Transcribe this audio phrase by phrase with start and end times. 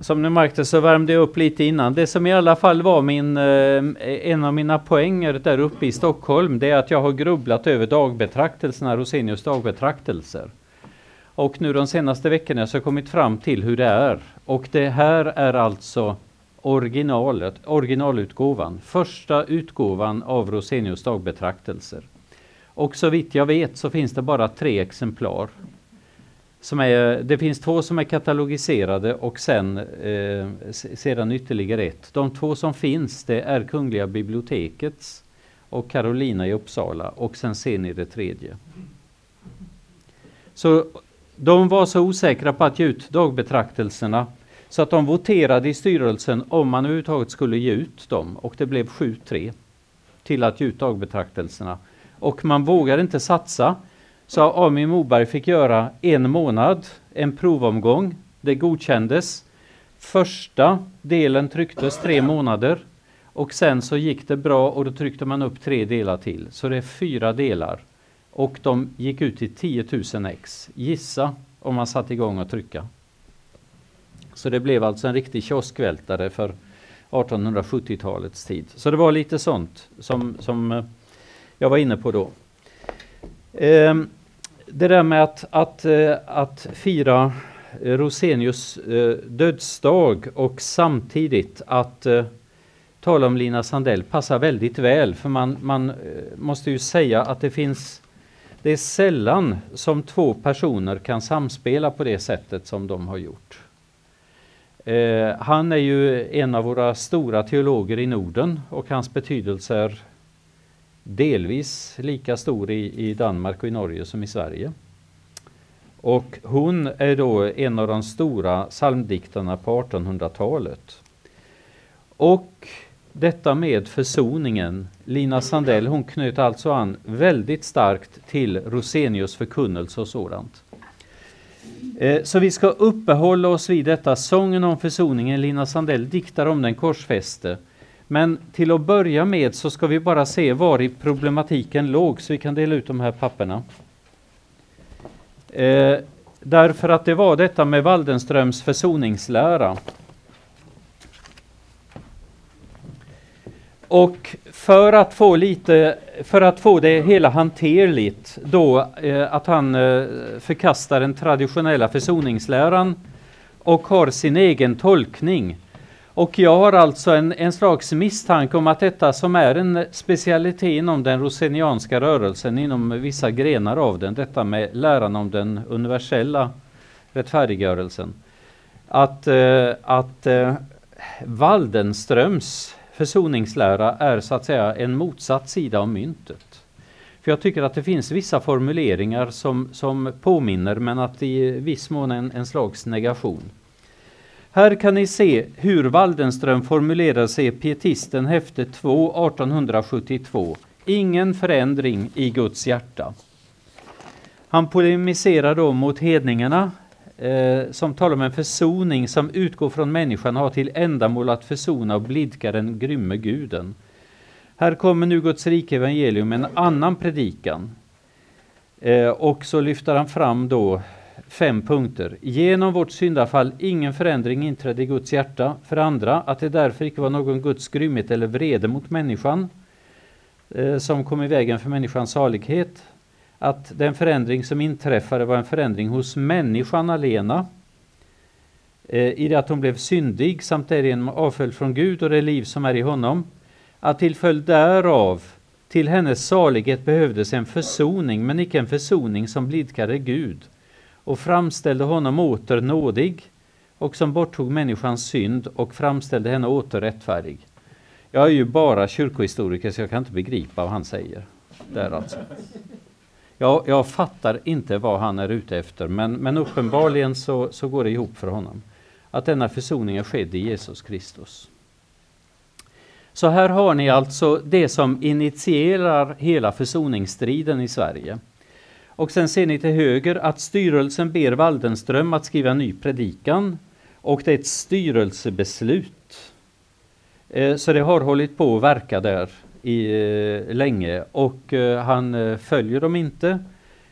[0.00, 1.94] Som ni märkte så värmde jag upp lite innan.
[1.94, 5.92] Det som i alla fall var min, eh, en av mina poänger där uppe i
[5.92, 10.50] Stockholm, det är att jag har grubblat över dagbetraktelserna, Rosenius dagbetraktelser.
[11.24, 14.20] Och nu de senaste veckorna så har jag kommit fram till hur det är.
[14.44, 16.16] Och det här är alltså
[16.62, 22.02] originalet, originalutgåvan, första utgåvan av Rosenius dagbetraktelser.
[22.66, 25.48] Och så vitt jag vet så finns det bara tre exemplar.
[26.68, 32.10] Som är, det finns två som är katalogiserade och sen eh, sedan ytterligare ett.
[32.12, 35.24] De två som finns det är Kungliga bibliotekets
[35.68, 38.56] och Carolina i Uppsala och sen ser ni det tredje.
[40.54, 40.84] Så
[41.36, 44.26] de var så osäkra på att ge ut dagbetraktelserna
[44.68, 48.66] så att de voterade i styrelsen om man överhuvudtaget skulle ge ut dem och det
[48.66, 49.52] blev 7-3
[50.22, 51.78] till att ge ut dagbetraktelserna.
[52.18, 53.76] Och man vågade inte satsa
[54.30, 58.14] så Ami Moberg fick göra en månad, en provomgång.
[58.40, 59.44] Det godkändes.
[59.98, 62.78] Första delen trycktes tre månader
[63.24, 66.46] och sen så gick det bra och då tryckte man upp tre delar till.
[66.50, 67.80] Så det är fyra delar.
[68.30, 70.70] Och de gick ut i 10 000 ex.
[70.74, 72.86] Gissa om man satte igång och trycka.
[74.34, 76.54] Så det blev alltså en riktig kioskvältare för
[77.10, 78.64] 1870-talets tid.
[78.74, 80.84] Så det var lite sånt som, som eh,
[81.58, 82.30] jag var inne på då.
[83.52, 84.08] Ehm,
[84.70, 87.32] det där med att, att, eh, att fira
[87.82, 92.06] eh, Rosenius eh, dödsdag och samtidigt att
[93.00, 95.92] tala om Lina Sandell passar väldigt väl för man, man
[96.36, 98.02] måste ju säga att det finns
[98.62, 103.60] det är sällan som två personer kan samspela på det sättet som de har gjort.
[104.84, 110.02] Eh, han är ju en av våra stora teologer i Norden och hans betydelse är
[111.10, 114.72] delvis lika stor i, i Danmark och i Norge som i Sverige.
[116.00, 121.02] Och hon är då en av de stora psalmdiktarna på 1800-talet.
[122.16, 122.68] Och
[123.12, 124.88] detta med försoningen.
[125.04, 130.62] Lina Sandell hon knöt alltså an väldigt starkt till Rosenius förkunnelse och sådant.
[131.98, 135.40] Eh, så vi ska uppehålla oss vid detta, sången om försoningen.
[135.40, 137.58] Lina Sandell diktar om den korsfäste.
[138.10, 142.32] Men till att börja med så ska vi bara se var i problematiken låg, så
[142.32, 143.62] vi kan dela ut de här papperna.
[145.52, 145.96] Eh,
[146.40, 149.76] därför att det var detta med Waldenströms försoningslära.
[153.88, 159.74] Och för att få lite, för att få det hela hanterligt då eh, att han
[159.74, 160.04] eh,
[160.40, 162.94] förkastar den traditionella försoningsläran
[163.58, 165.56] och har sin egen tolkning.
[166.18, 170.62] Och jag har alltså en, en slags misstanke om att detta som är en specialitet
[170.62, 176.50] inom den rosenianska rörelsen, inom vissa grenar av den, detta med läran om den universella
[177.12, 178.14] rättfärdiggörelsen,
[178.88, 180.54] att, eh, att eh,
[181.24, 186.64] Waldenströms försoningslära är så att säga en motsatt sida av myntet.
[187.22, 191.90] För jag tycker att det finns vissa formuleringar som, som påminner men att i viss
[191.90, 193.42] mån en, en slags negation.
[194.58, 200.56] Här kan ni se hur Waldenström formulerar sig i Pietisten häfte 2 1872.
[200.84, 203.14] Ingen förändring i Guds hjärta.
[204.48, 206.70] Han polemiserar då mot hedningarna
[207.18, 211.44] eh, som talar om en försoning som utgår från människan och har till ändamål att
[211.44, 213.74] försona och blidka den grymme guden.
[214.56, 217.70] Här kommer nu Guds rike evangelium med en annan predikan.
[218.80, 220.82] Eh, och så lyfter han fram då
[221.28, 222.16] fem punkter.
[222.20, 225.56] Genom vårt syndafall ingen förändring inträdde i Guds hjärta.
[225.64, 229.48] För andra, att det därför icke var någon Guds grymhet eller vrede mot människan
[230.50, 232.82] eh, som kom i vägen för människans salighet
[233.38, 237.46] att den förändring som inträffade var en förändring hos människan alena
[238.88, 242.42] eh, i det att hon blev syndig samt därigenom avföll från Gud och det liv
[242.42, 243.24] som är i honom.
[243.80, 245.22] Att till följd därav
[245.68, 250.44] till hennes salighet behövdes en försoning, men icke en försoning som blidkade Gud
[251.08, 253.22] och framställde honom åter nådig
[253.78, 257.38] och som borttog människans synd och framställde henne åter rättfärdig.
[258.10, 261.22] Jag är ju bara kyrkohistoriker så jag kan inte begripa vad han säger.
[261.72, 262.18] Där alltså.
[263.38, 267.84] Ja, jag fattar inte vad han är ute efter, men, men uppenbarligen så, så går
[267.84, 268.62] det ihop för honom.
[269.10, 271.48] Att denna försoning är skedd i Jesus Kristus.
[273.12, 278.18] Så här har ni alltså det som initierar hela försoningsstriden i Sverige.
[278.98, 283.58] Och sen ser ni till höger att styrelsen ber Waldenström att skriva en ny predikan
[283.94, 286.32] och det är ett styrelsebeslut.
[287.28, 289.30] Eh, så det har hållit på att verka där
[289.62, 293.38] i, eh, länge och eh, han eh, följer dem inte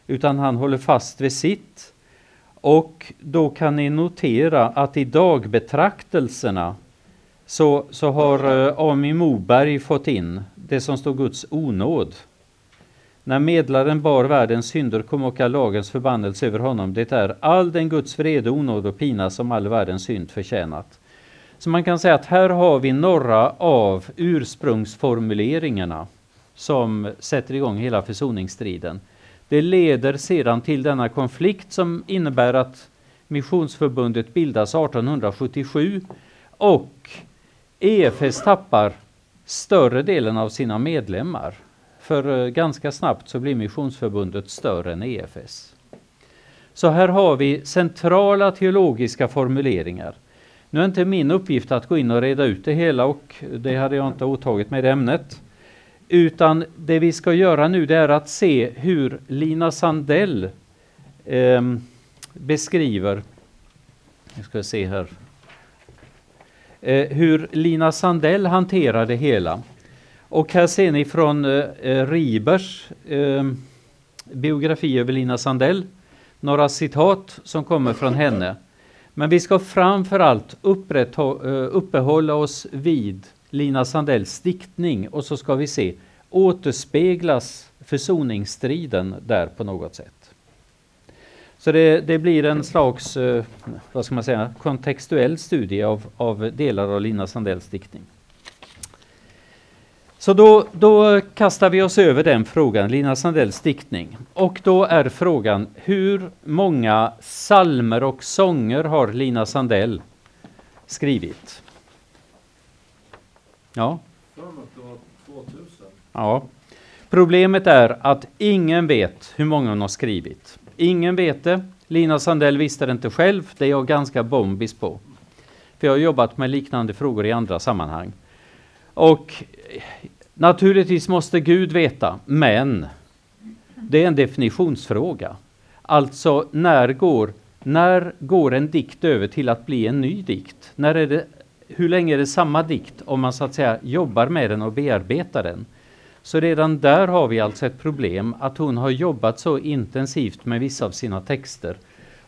[0.06, 1.92] utan han håller fast vid sitt.
[2.54, 6.76] Och då kan ni notera att i dagbetraktelserna
[7.46, 12.14] så, så har eh, Ami Moberg fått in det som står Guds onåd.
[13.28, 16.94] När medlaren bar världens synder kom och lagens förbannelse över honom.
[16.94, 21.00] Det är all den Guds vrede, onåd och pina som all världens synd förtjänat.
[21.58, 26.06] Så man kan säga att här har vi några av ursprungsformuleringarna
[26.54, 29.00] som sätter igång hela försoningsstriden.
[29.48, 32.88] Det leder sedan till denna konflikt som innebär att
[33.28, 36.00] Missionsförbundet bildas 1877
[36.50, 37.10] och
[37.80, 38.92] EFS tappar
[39.44, 41.54] större delen av sina medlemmar.
[42.06, 45.74] För eh, ganska snabbt så blir Missionsförbundet större än EFS.
[46.74, 50.14] Så här har vi centrala teologiska formuleringar.
[50.70, 53.76] Nu är inte min uppgift att gå in och reda ut det hela och det
[53.76, 55.42] hade jag inte åtagit mig i ämnet.
[56.08, 60.48] Utan det vi ska göra nu det är att se hur Lina Sandell
[61.24, 61.62] eh,
[62.32, 63.22] beskriver,
[64.34, 65.06] nu ska se här,
[66.80, 69.62] eh, hur Lina Sandell hanterar det hela.
[70.36, 73.44] Och här ser ni från eh, eh, Ribers eh,
[74.24, 75.86] biografi över Lina Sandell,
[76.40, 78.56] några citat som kommer från henne.
[79.14, 85.66] Men vi ska framförallt eh, uppehålla oss vid Lina Sandells diktning och så ska vi
[85.66, 85.94] se,
[86.30, 90.34] återspeglas försoningsstriden där på något sätt?
[91.58, 93.44] Så det, det, blir en slags, eh,
[93.92, 98.02] vad ska man säga, kontextuell studie av, av delar av Lina Sandells diktning.
[100.26, 104.16] Så då, då kastar vi oss över den frågan, Lina Sandells diktning.
[104.32, 110.02] Och då är frågan, hur många salmer och sånger har Lina Sandell
[110.86, 111.62] skrivit?
[113.74, 113.98] Ja.
[116.12, 116.42] Ja.
[117.10, 120.58] Problemet är att ingen vet hur många hon har skrivit.
[120.76, 121.64] Ingen vet det.
[121.86, 123.52] Lina Sandell visste det inte själv.
[123.58, 124.98] Det är jag ganska bombis på.
[125.78, 128.12] För jag har jobbat med liknande frågor i andra sammanhang.
[128.94, 129.44] Och
[130.38, 132.86] naturligtvis måste Gud veta, men
[133.74, 135.36] det är en definitionsfråga.
[135.82, 140.72] Alltså, när går, när går en dikt över till att bli en ny dikt?
[140.74, 141.24] När är det
[141.68, 144.72] hur länge är det samma dikt om man så att säga jobbar med den och
[144.72, 145.66] bearbetar den?
[146.22, 150.60] Så redan där har vi alltså ett problem att hon har jobbat så intensivt med
[150.60, 151.76] vissa av sina texter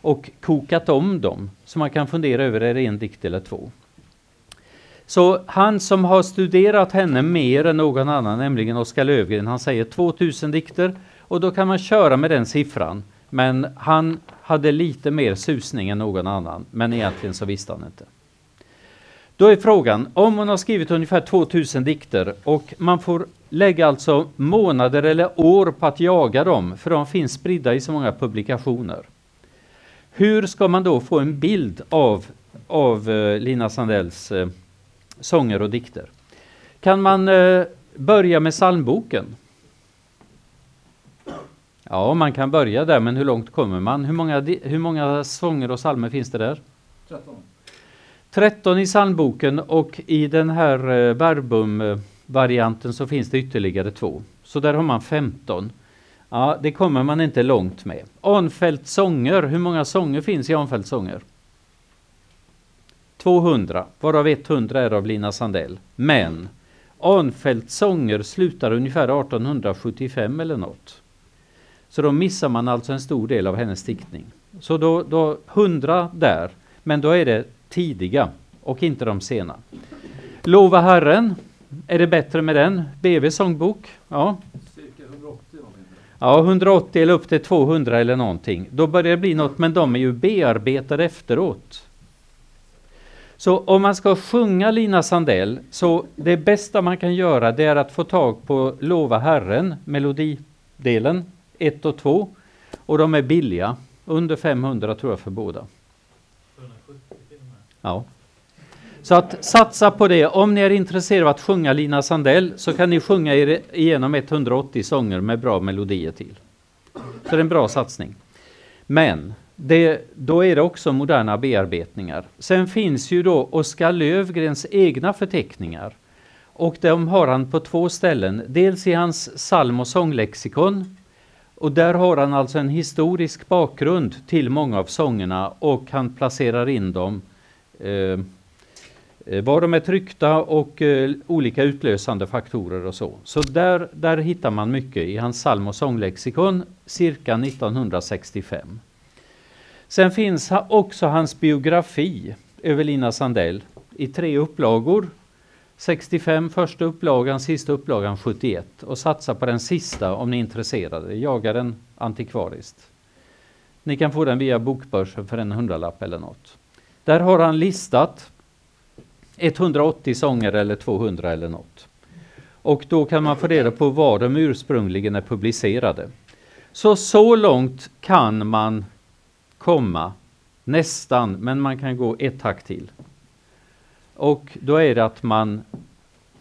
[0.01, 1.49] och kokat om dem.
[1.65, 3.71] Så man kan fundera över, är det en dikt eller två?
[5.09, 9.83] Så han som har studerat henne mer än någon annan, nämligen Oskar Lövgren, han säger
[9.83, 13.03] 2000 dikter och då kan man köra med den siffran.
[13.29, 18.03] Men han hade lite mer susning än någon annan, men egentligen så visste han inte.
[19.37, 24.29] Då är frågan, om hon har skrivit ungefär 2000 dikter och man får lägga alltså
[24.35, 29.01] månader eller år på att jaga dem, för de finns spridda i så många publikationer.
[30.11, 32.25] Hur ska man då få en bild av,
[32.67, 34.47] av eh, Lina Sandells eh,
[35.19, 36.09] sånger och dikter?
[36.79, 37.63] Kan man eh,
[37.95, 39.35] börja med psalmboken?
[41.83, 44.05] Ja, man kan börja där, men hur långt kommer man?
[44.05, 46.61] Hur många, hur många sånger och psalmer finns det där?
[47.07, 47.35] 13.
[48.31, 54.21] 13 i psalmboken och i den här eh, verbum-varianten så finns det ytterligare två.
[54.43, 55.71] Så där har man 15.
[56.29, 58.03] Ja, det kommer man inte långt med.
[58.21, 61.21] Arnfeldts sånger, hur många sånger finns i Arnfeldts sånger?
[63.23, 65.79] 200, varav 100 är av Lina Sandell.
[65.95, 66.49] Men
[66.99, 71.01] Arnfeldts sånger slutar ungefär 1875 eller något.
[71.89, 74.25] Så då missar man alltså en stor del av hennes diktning.
[74.59, 76.49] Så då, då 100 där,
[76.83, 78.29] men då är det tidiga
[78.63, 79.55] och inte de sena.
[80.43, 81.35] Lova Herren,
[81.87, 82.83] är det bättre med den?
[83.01, 83.87] BV sångbok?
[84.07, 84.37] Ja.
[86.19, 88.67] Ja, 180 eller upp till 200 eller någonting.
[88.71, 91.88] Då börjar det bli något, men de är ju bearbetade efteråt.
[93.39, 97.75] Så om man ska sjunga Lina Sandell, så det bästa man kan göra det är
[97.75, 102.29] att få tag på Lova Herren, melodidelen 1 och 2.
[102.85, 105.65] Och de är billiga, under 500 tror jag för båda.
[107.81, 108.03] Ja.
[109.01, 110.25] Så att satsa på det.
[110.27, 114.15] Om ni är intresserade av att sjunga Lina Sandell så kan ni sjunga er igenom
[114.15, 116.39] 180 sånger med bra melodier till.
[116.93, 118.15] Så det är en bra satsning.
[118.85, 122.25] Men det, då är det också moderna bearbetningar.
[122.39, 125.95] Sen finns ju då Oskar Lövgrens egna förteckningar.
[126.43, 128.43] Och de har han på två ställen.
[128.47, 130.97] Dels i hans psalm och sånglexikon.
[131.55, 136.69] Och där har han alltså en historisk bakgrund till många av sångerna och han placerar
[136.69, 137.21] in dem
[137.79, 138.19] Eh,
[139.25, 143.13] eh var de är tryckta och eh, olika utlösande faktorer och så.
[143.23, 148.79] Så där, där hittar man mycket i hans psalm och sånglexikon cirka 1965.
[149.89, 153.63] Sen finns också hans biografi över Lina Sandell
[153.95, 155.09] i tre upplagor.
[155.77, 161.15] 65 första upplagan, sista upplagan 71 och satsa på den sista om ni är intresserade.
[161.15, 162.91] Jaga den antikvariskt.
[163.83, 166.57] Ni kan få den via Bokbörsen för en hundralapp eller något.
[167.03, 168.31] Där har han listat
[169.37, 171.87] 180 sånger eller 200 eller något.
[172.61, 176.09] Och då kan man få reda på var de ursprungligen är publicerade.
[176.71, 178.85] Så så långt kan man
[179.59, 180.13] komma,
[180.63, 182.91] nästan, men man kan gå ett hack till.
[184.15, 185.61] Och då är det att man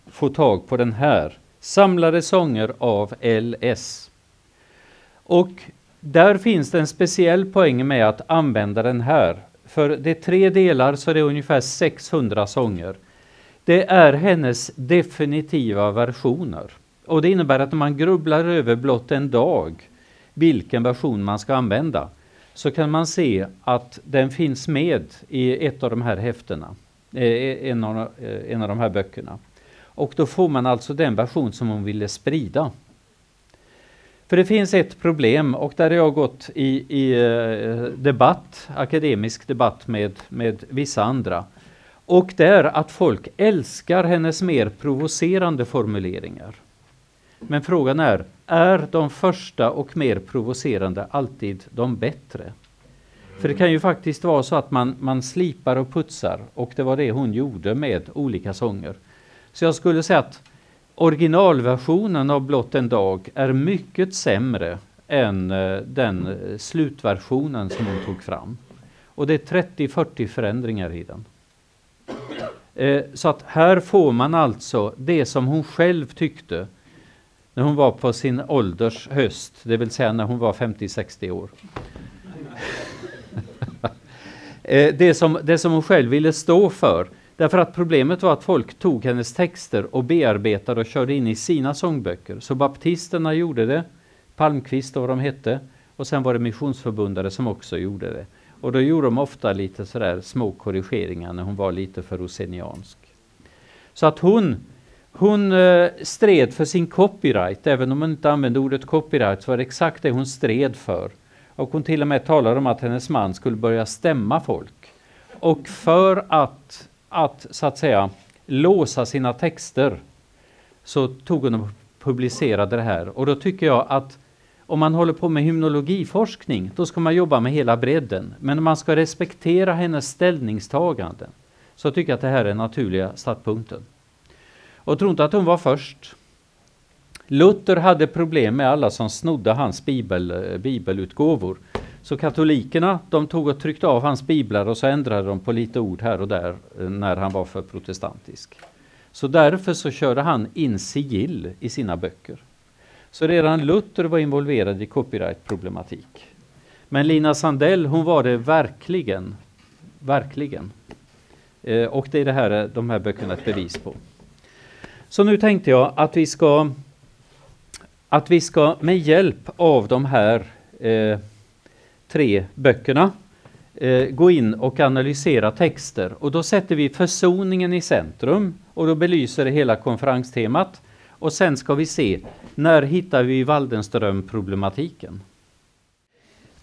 [0.07, 4.11] får tag på den här, Samlade sånger av LS.
[5.15, 5.51] Och
[6.01, 9.37] där finns det en speciell poäng med att använda den här.
[9.67, 12.95] För det är tre delar så det är ungefär 600 sånger.
[13.65, 16.71] Det är hennes definitiva versioner.
[17.07, 19.89] Och det innebär att man grubblar över blott en dag
[20.35, 22.09] vilken version man ska använda
[22.59, 26.75] så kan man se att den finns med i ett av de här häftena,
[27.13, 29.39] eh, en av, eh, en av de här böckerna.
[29.83, 32.71] Och då får man alltså den version som hon ville sprida.
[34.29, 39.47] För det finns ett problem och där har jag gått i, i eh, debatt, akademisk
[39.47, 41.45] debatt med, med vissa andra.
[42.07, 46.55] Och det är att folk älskar hennes mer provocerande formuleringar.
[47.39, 52.53] Men frågan är, är de första och mer provocerande alltid de bättre?
[53.39, 56.83] För det kan ju faktiskt vara så att man, man slipar och putsar och det
[56.83, 58.95] var det hon gjorde med olika sånger.
[59.53, 60.43] Så jag skulle säga att
[60.95, 64.79] originalversionen av Blott en dag är mycket sämre
[65.09, 68.59] än eh, den eh, slutversionen som hon tog fram.
[69.07, 71.25] Och det är 30-40 förändringar i den.
[72.75, 76.67] Eh, så att här får man alltså det som hon själv tyckte
[77.59, 81.51] när hon var på sin ålders höst, det vill säga när hon var 50-60 år.
[84.63, 87.09] Eh, det, som, det som hon själv ville stå för.
[87.37, 91.35] Därför att problemet var att folk tog hennes texter och bearbetade och körde in i
[91.35, 92.41] sina sångböcker.
[92.41, 93.85] Så baptisterna gjorde det,
[94.37, 95.61] Palmqvist och vad de hette,
[95.97, 98.27] och sen var det missionsförbundare som också gjorde det.
[98.61, 102.99] Och då gjorde de ofta lite sådär små korrigeringar när hon var lite för roseniansk.
[103.95, 104.57] Så att hon,
[105.19, 109.57] hon eh, stred för sin copyright, även om hon inte använde ordet copyright så var
[109.57, 111.11] det exakt det hon stred för.
[111.49, 114.93] Och hon till och med talade om att hennes man skulle börja stämma folk.
[115.41, 118.11] Och för att att så att säga
[118.47, 120.01] låsa sina texter
[120.85, 123.19] så tog hon och publicerade det här.
[123.19, 124.19] Och då tycker jag att
[124.67, 128.35] om man håller på med hymnologiforskning, då ska man jobba med hela bredden.
[128.39, 131.31] Men om man ska respektera hennes ställningstaganden
[131.77, 133.83] så tycker jag att det här är den naturliga startpunkten.
[134.89, 136.15] Och tro inte att hon var först.
[137.27, 141.59] Luther hade problem med alla som snodde hans bibel, eh, bibelutgåvor.
[142.03, 145.81] Så katolikerna de tog och tryckte av hans biblar och så ändrade de på lite
[145.81, 148.55] ord här och där eh, när han var för protestantisk.
[149.13, 152.39] Så därför så körde han in sigill i sina böcker.
[153.11, 156.27] Så redan Luther var involverad i copyrightproblematik.
[156.89, 159.37] Men Lina Sandell hon var det verkligen,
[159.99, 160.71] verkligen.
[161.63, 163.95] Eh, och det är det här, eh, de här böckerna ett bevis på.
[165.09, 166.71] Så nu tänkte jag att vi ska
[168.09, 170.45] att vi ska med hjälp av de här
[170.81, 171.19] eh,
[172.09, 173.13] tre böckerna
[173.75, 176.15] eh, gå in och analysera texter.
[176.19, 180.83] Och då sätter vi försoningen i centrum och då belyser det hela konferenstemat.
[181.09, 182.21] Och sen ska vi se,
[182.55, 185.21] när hittar vi Waldenström-problematiken?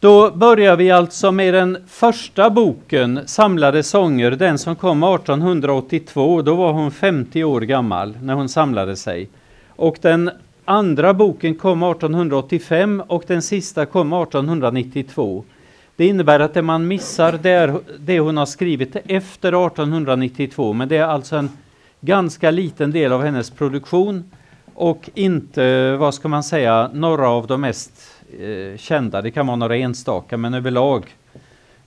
[0.05, 6.41] Då börjar vi alltså med den första boken, Samlade sånger, den som kom 1882.
[6.41, 9.29] Då var hon 50 år gammal när hon samlade sig.
[9.69, 10.31] Och den
[10.65, 15.43] Andra boken kom 1885 och den sista kom 1892.
[15.95, 20.88] Det innebär att det man missar det är det hon har skrivit efter 1892, men
[20.88, 21.50] det är alltså en
[22.01, 24.24] ganska liten del av hennes produktion
[24.74, 29.22] och inte, vad ska man säga, några av de mest eh, kända.
[29.22, 31.15] Det kan vara några enstaka, men överlag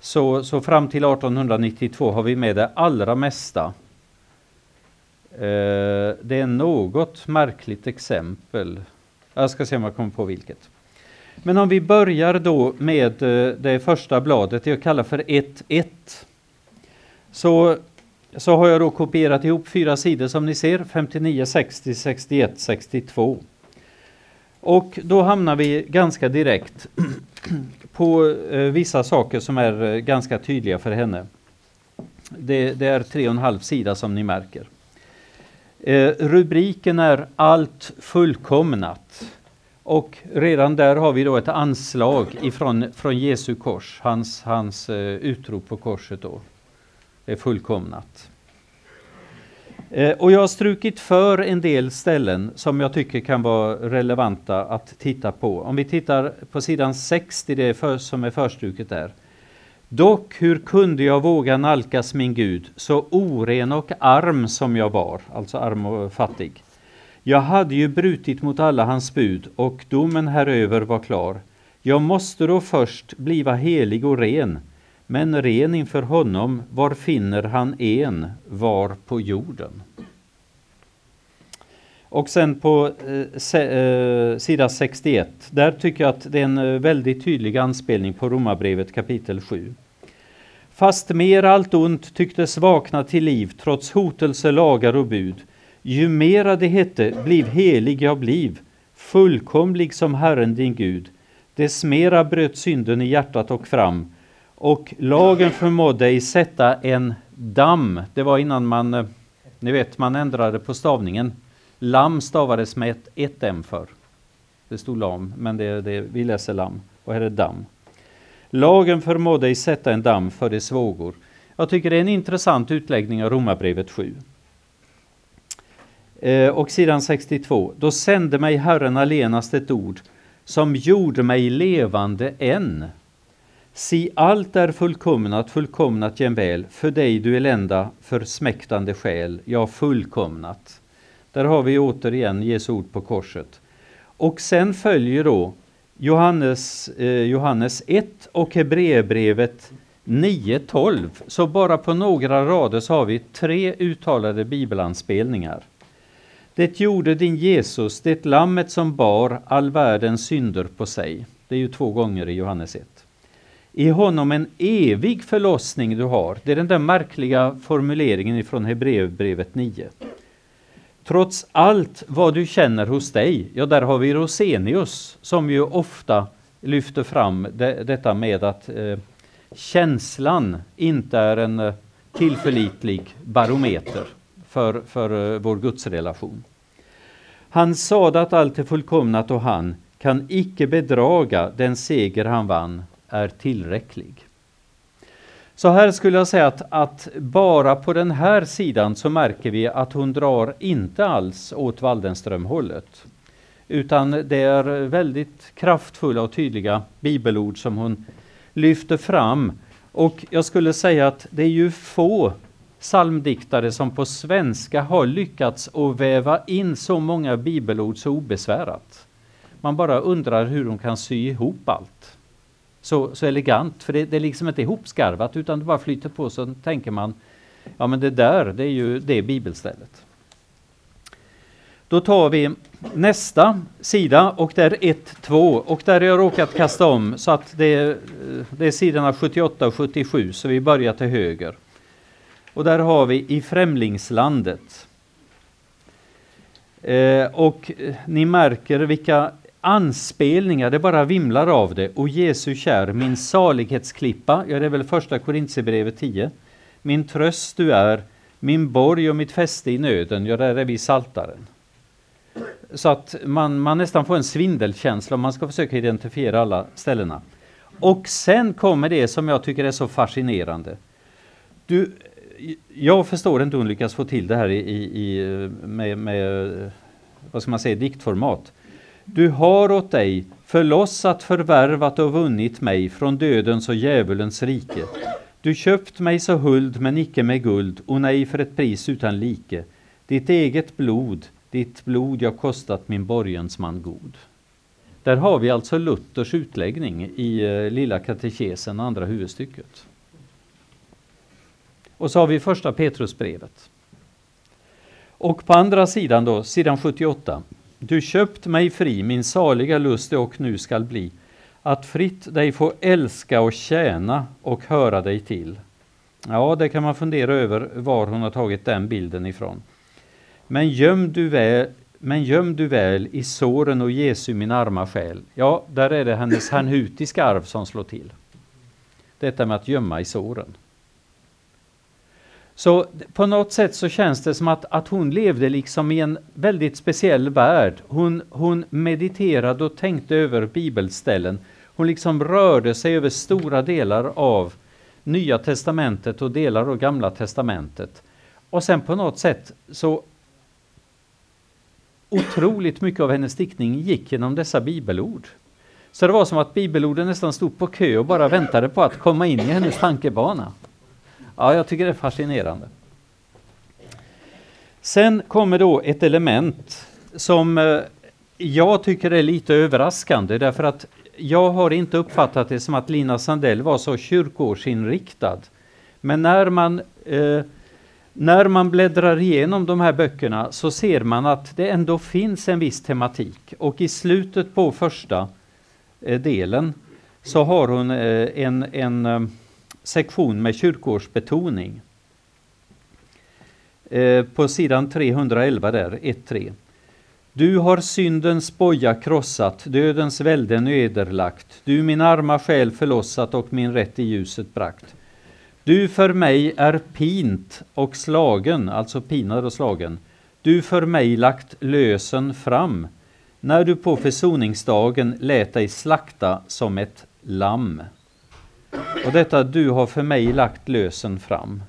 [0.00, 3.72] så, så fram till 1892 har vi med det allra mesta
[5.38, 8.80] Eh, det är något märkligt exempel.
[9.34, 10.68] Jag ska se om jag kommer på vilket.
[11.34, 15.84] Men om vi börjar då med eh, det första bladet, det jag kallar för 1.1.
[17.32, 17.76] Så,
[18.36, 23.38] så har jag då kopierat ihop fyra sidor som ni ser, 59, 60, 61, 62.
[24.60, 26.86] Och då hamnar vi ganska direkt
[27.92, 31.26] på eh, vissa saker som är eh, ganska tydliga för henne.
[32.28, 34.68] Det, det är tre och en halv sida som ni märker.
[35.80, 39.24] Eh, rubriken är Allt fullkomnat.
[39.82, 45.14] Och redan där har vi då ett anslag ifrån från Jesu kors, hans, hans eh,
[45.14, 46.40] utrop på korset då.
[47.24, 48.27] Det är fullkomnat.
[49.90, 54.64] Eh, och jag har strukit för en del ställen som jag tycker kan vara relevanta
[54.64, 55.62] att titta på.
[55.62, 59.12] Om vi tittar på sidan 60, det för, som är förstruket där.
[59.88, 65.20] Dock, hur kunde jag våga nalkas min Gud, så oren och arm som jag var,
[65.34, 66.62] alltså arm och fattig.
[67.22, 71.40] Jag hade ju brutit mot alla hans bud, och domen häröver var klar.
[71.82, 74.58] Jag måste då först bliva helig och ren,
[75.10, 79.82] men ren inför honom, var finner han en var på jorden?
[82.02, 86.58] Och sen på eh, se, eh, sida 61, där tycker jag att det är en
[86.58, 89.74] eh, väldigt tydlig anspelning på Romarbrevet kapitel 7.
[90.74, 95.36] Fast mer allt ont tycktes vakna till liv trots hotelse, lagar och bud.
[95.82, 98.58] Ju mera det hette, bliv helig jag bliv,
[98.94, 101.08] fullkomlig som Herren din Gud.
[101.54, 104.06] Dess mera bröt synden i hjärtat och fram,
[104.60, 108.02] och lagen förmådde ej sätta en damm.
[108.14, 109.04] Det var innan man, eh,
[109.60, 111.32] ni vet, man ändrade på stavningen.
[111.78, 113.86] Lam stavades med ett, ett M för.
[114.68, 116.80] Det stod lam, men det, det, vi läser lam.
[117.04, 117.66] Och här är damm.
[118.50, 121.14] Lagen förmådde ej sätta en damm för dess vågor.
[121.56, 124.14] Jag tycker det är en intressant utläggning av Romarbrevet 7.
[126.20, 127.72] Eh, och sidan 62.
[127.76, 130.00] Då sände mig Herren allenast ett ord
[130.44, 132.84] som gjorde mig levande än.
[133.78, 140.80] Si allt är fullkomnat, fullkomnat jämväl, för dig du elända, försmäktande själ, ja fullkomnat.
[141.32, 143.60] Där har vi återigen Jesu ord på korset.
[144.02, 145.52] Och sen följer då
[145.96, 149.72] Johannes, eh, Johannes 1 och Hebreerbrevet
[150.04, 151.08] 9.12.
[151.26, 155.62] Så bara på några rader så har vi tre uttalade bibelanspelningar.
[156.54, 161.26] Det gjorde din Jesus, det lammet som bar all världens synder på sig.
[161.48, 162.97] Det är ju två gånger i Johannes 1.
[163.72, 166.38] I honom en evig förlossning du har.
[166.44, 169.88] Det är den där märkliga formuleringen ifrån Hebreerbrevet 9.
[171.04, 176.26] Trots allt vad du känner hos dig, ja där har vi Rosenius som ju ofta
[176.60, 178.98] lyfter fram det, detta med att eh,
[179.54, 181.74] känslan inte är en eh,
[182.12, 184.04] tillförlitlig barometer
[184.48, 186.44] för, för eh, vår gudsrelation.
[187.50, 192.82] Han sade att allt är fullkomnat och han kan icke bedraga den seger han vann
[193.08, 194.28] är tillräcklig.
[195.58, 199.66] Så här skulle jag säga att, att, bara på den här sidan så märker vi
[199.66, 203.06] att hon drar inte alls åt Waldenström-hållet.
[203.68, 208.04] Utan det är väldigt kraftfulla och tydliga bibelord som hon
[208.52, 209.52] lyfter fram.
[209.92, 212.32] Och jag skulle säga att det är ju få
[212.80, 219.06] psalmdiktare som på svenska har lyckats att väva in så många bibelord så obesvärat.
[219.60, 222.17] Man bara undrar hur de kan sy ihop allt
[222.80, 226.30] så, så elegant, för det, det är liksom inte ihopskarvat utan det bara flyter på
[226.30, 227.14] så tänker man
[227.76, 230.04] ja men det där det är ju det bibelstället.
[231.88, 232.50] Då tar vi
[232.94, 237.54] nästa sida och där 1, 2 och där har jag råkat kasta om så att
[237.56, 237.96] det är,
[238.50, 241.56] det är sidorna 78 och 77 så vi börjar till höger.
[242.54, 244.86] Och där har vi i främlingslandet.
[246.82, 251.90] Eh, och eh, ni märker vilka anspelningar, det bara vimlar av det.
[251.94, 256.30] Och Jesu kär, min salighetsklippa, ja det är väl första Korintierbrevet 10.
[256.82, 258.02] Min tröst du är,
[258.40, 261.46] min borg och mitt fäste i nöden, ja där är vi saltaren.
[262.74, 267.22] Så att man, man nästan får en svindelkänsla om man ska försöka identifiera alla ställena.
[267.80, 270.76] Och sen kommer det som jag tycker är så fascinerande.
[271.66, 271.92] Du,
[272.74, 276.70] jag förstår inte hur hon lyckas få till det här i, i, med, med
[277.30, 278.52] vad ska man säga, diktformat.
[279.12, 284.84] Du har åt dig förlossat, förvärvat och vunnit mig från dödens och djävulens rike.
[285.40, 289.20] Du köpt mig så huld men icke med guld och nej för ett pris utan
[289.20, 289.64] like.
[290.06, 294.16] Ditt eget blod, ditt blod jag kostat min borgensman god.
[295.02, 299.86] Där har vi alltså Luthers utläggning i eh, Lilla katekesen, andra huvudstycket.
[301.96, 303.70] Och så har vi första Petrusbrevet.
[305.10, 307.42] Och på andra sidan då, sidan 78.
[307.78, 311.12] Du köpt mig fri, min saliga lust och nu skall bli,
[311.62, 315.58] att fritt dig få älska och tjäna och höra dig till.
[316.28, 319.62] Ja, det kan man fundera över var hon har tagit den bilden ifrån.
[320.46, 325.20] Men göm du väl, men göm du väl i såren och Jesu min arma själ.
[325.34, 328.12] Ja, där är det hennes hernhutiska arv som slår till.
[329.18, 330.54] Detta med att gömma i såren.
[332.58, 336.18] Så på något sätt så känns det som att, att hon levde liksom i en
[336.34, 337.74] väldigt speciell värld.
[337.88, 341.38] Hon, hon mediterade och tänkte över bibelställen.
[341.76, 344.52] Hon liksom rörde sig över stora delar av
[345.04, 348.02] Nya testamentet och delar av Gamla testamentet.
[348.50, 350.02] Och sen på något sätt så
[352.08, 355.26] otroligt mycket av hennes diktning gick genom dessa bibelord.
[355.92, 358.98] Så det var som att bibelorden nästan stod på kö och bara väntade på att
[358.98, 360.52] komma in i hennes tankebana.
[361.40, 362.68] Ja, jag tycker det är fascinerande.
[364.80, 367.80] Sen kommer då ett element som eh,
[368.36, 373.18] jag tycker är lite överraskande därför att jag har inte uppfattat det som att Lina
[373.18, 375.38] Sandell var så kyrkårsinriktad.
[376.00, 377.40] Men när man, eh,
[378.12, 382.58] när man bläddrar igenom de här böckerna så ser man att det ändå finns en
[382.58, 383.54] viss tematik.
[383.58, 385.28] Och i slutet på första
[386.00, 386.74] eh, delen
[387.22, 389.20] så har hon eh, en, en eh,
[389.88, 391.80] sektion med kyrkårsbetoning.
[393.90, 396.52] Eh, på sidan 311 där, 1-3.
[397.32, 403.72] Du har syndens boja krossat, dödens välde nederlagt, du min arma själ förlossat och min
[403.72, 404.94] rätt i ljuset brakt.
[405.64, 409.98] Du för mig är pint och slagen, alltså pinad och slagen.
[410.42, 412.88] Du för mig lagt lösen fram,
[413.40, 417.82] när du på försoningsdagen lät dig slakta som ett lamm.
[419.06, 421.62] Och detta du har för mig lagt lösen fram.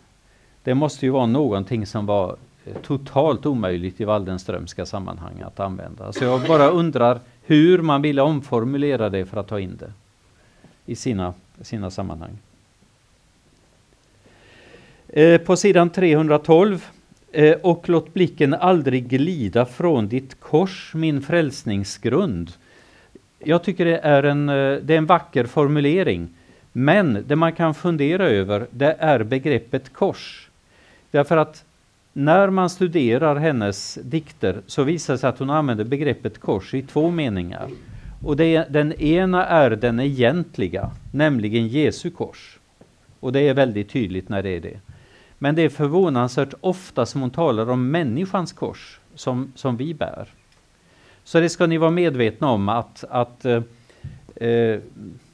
[0.64, 6.14] Det måste ju vara någonting som var eh, totalt omöjligt i Waldenströmska sammanhang att använda.
[6.14, 9.92] Så jag bara undrar hur man ville omformulera det för att ta in det
[10.86, 12.38] i sina, sina sammanhang.
[15.08, 16.86] Eh, på sidan 312
[17.32, 22.52] eh, och låt blicken aldrig glida från ditt kors, min frälsningsgrund.
[23.40, 26.30] Jag tycker det är en, eh, det är en vacker formulering.
[26.80, 30.50] Men det man kan fundera över det är begreppet kors.
[31.12, 31.66] Därför att
[32.14, 36.82] när man studerar hennes dikter så visar det sig att hon använder begreppet kors i
[36.82, 37.70] två meningar.
[38.24, 42.60] Och det, den ena är den egentliga, nämligen Jesu kors.
[43.20, 44.80] Och det är väldigt tydligt när det är det.
[45.38, 50.28] Men det är förvånansvärt ofta som hon talar om människans kors som, som vi bär.
[51.24, 53.64] Så det ska ni vara medvetna om att, att eh,
[54.36, 54.80] eh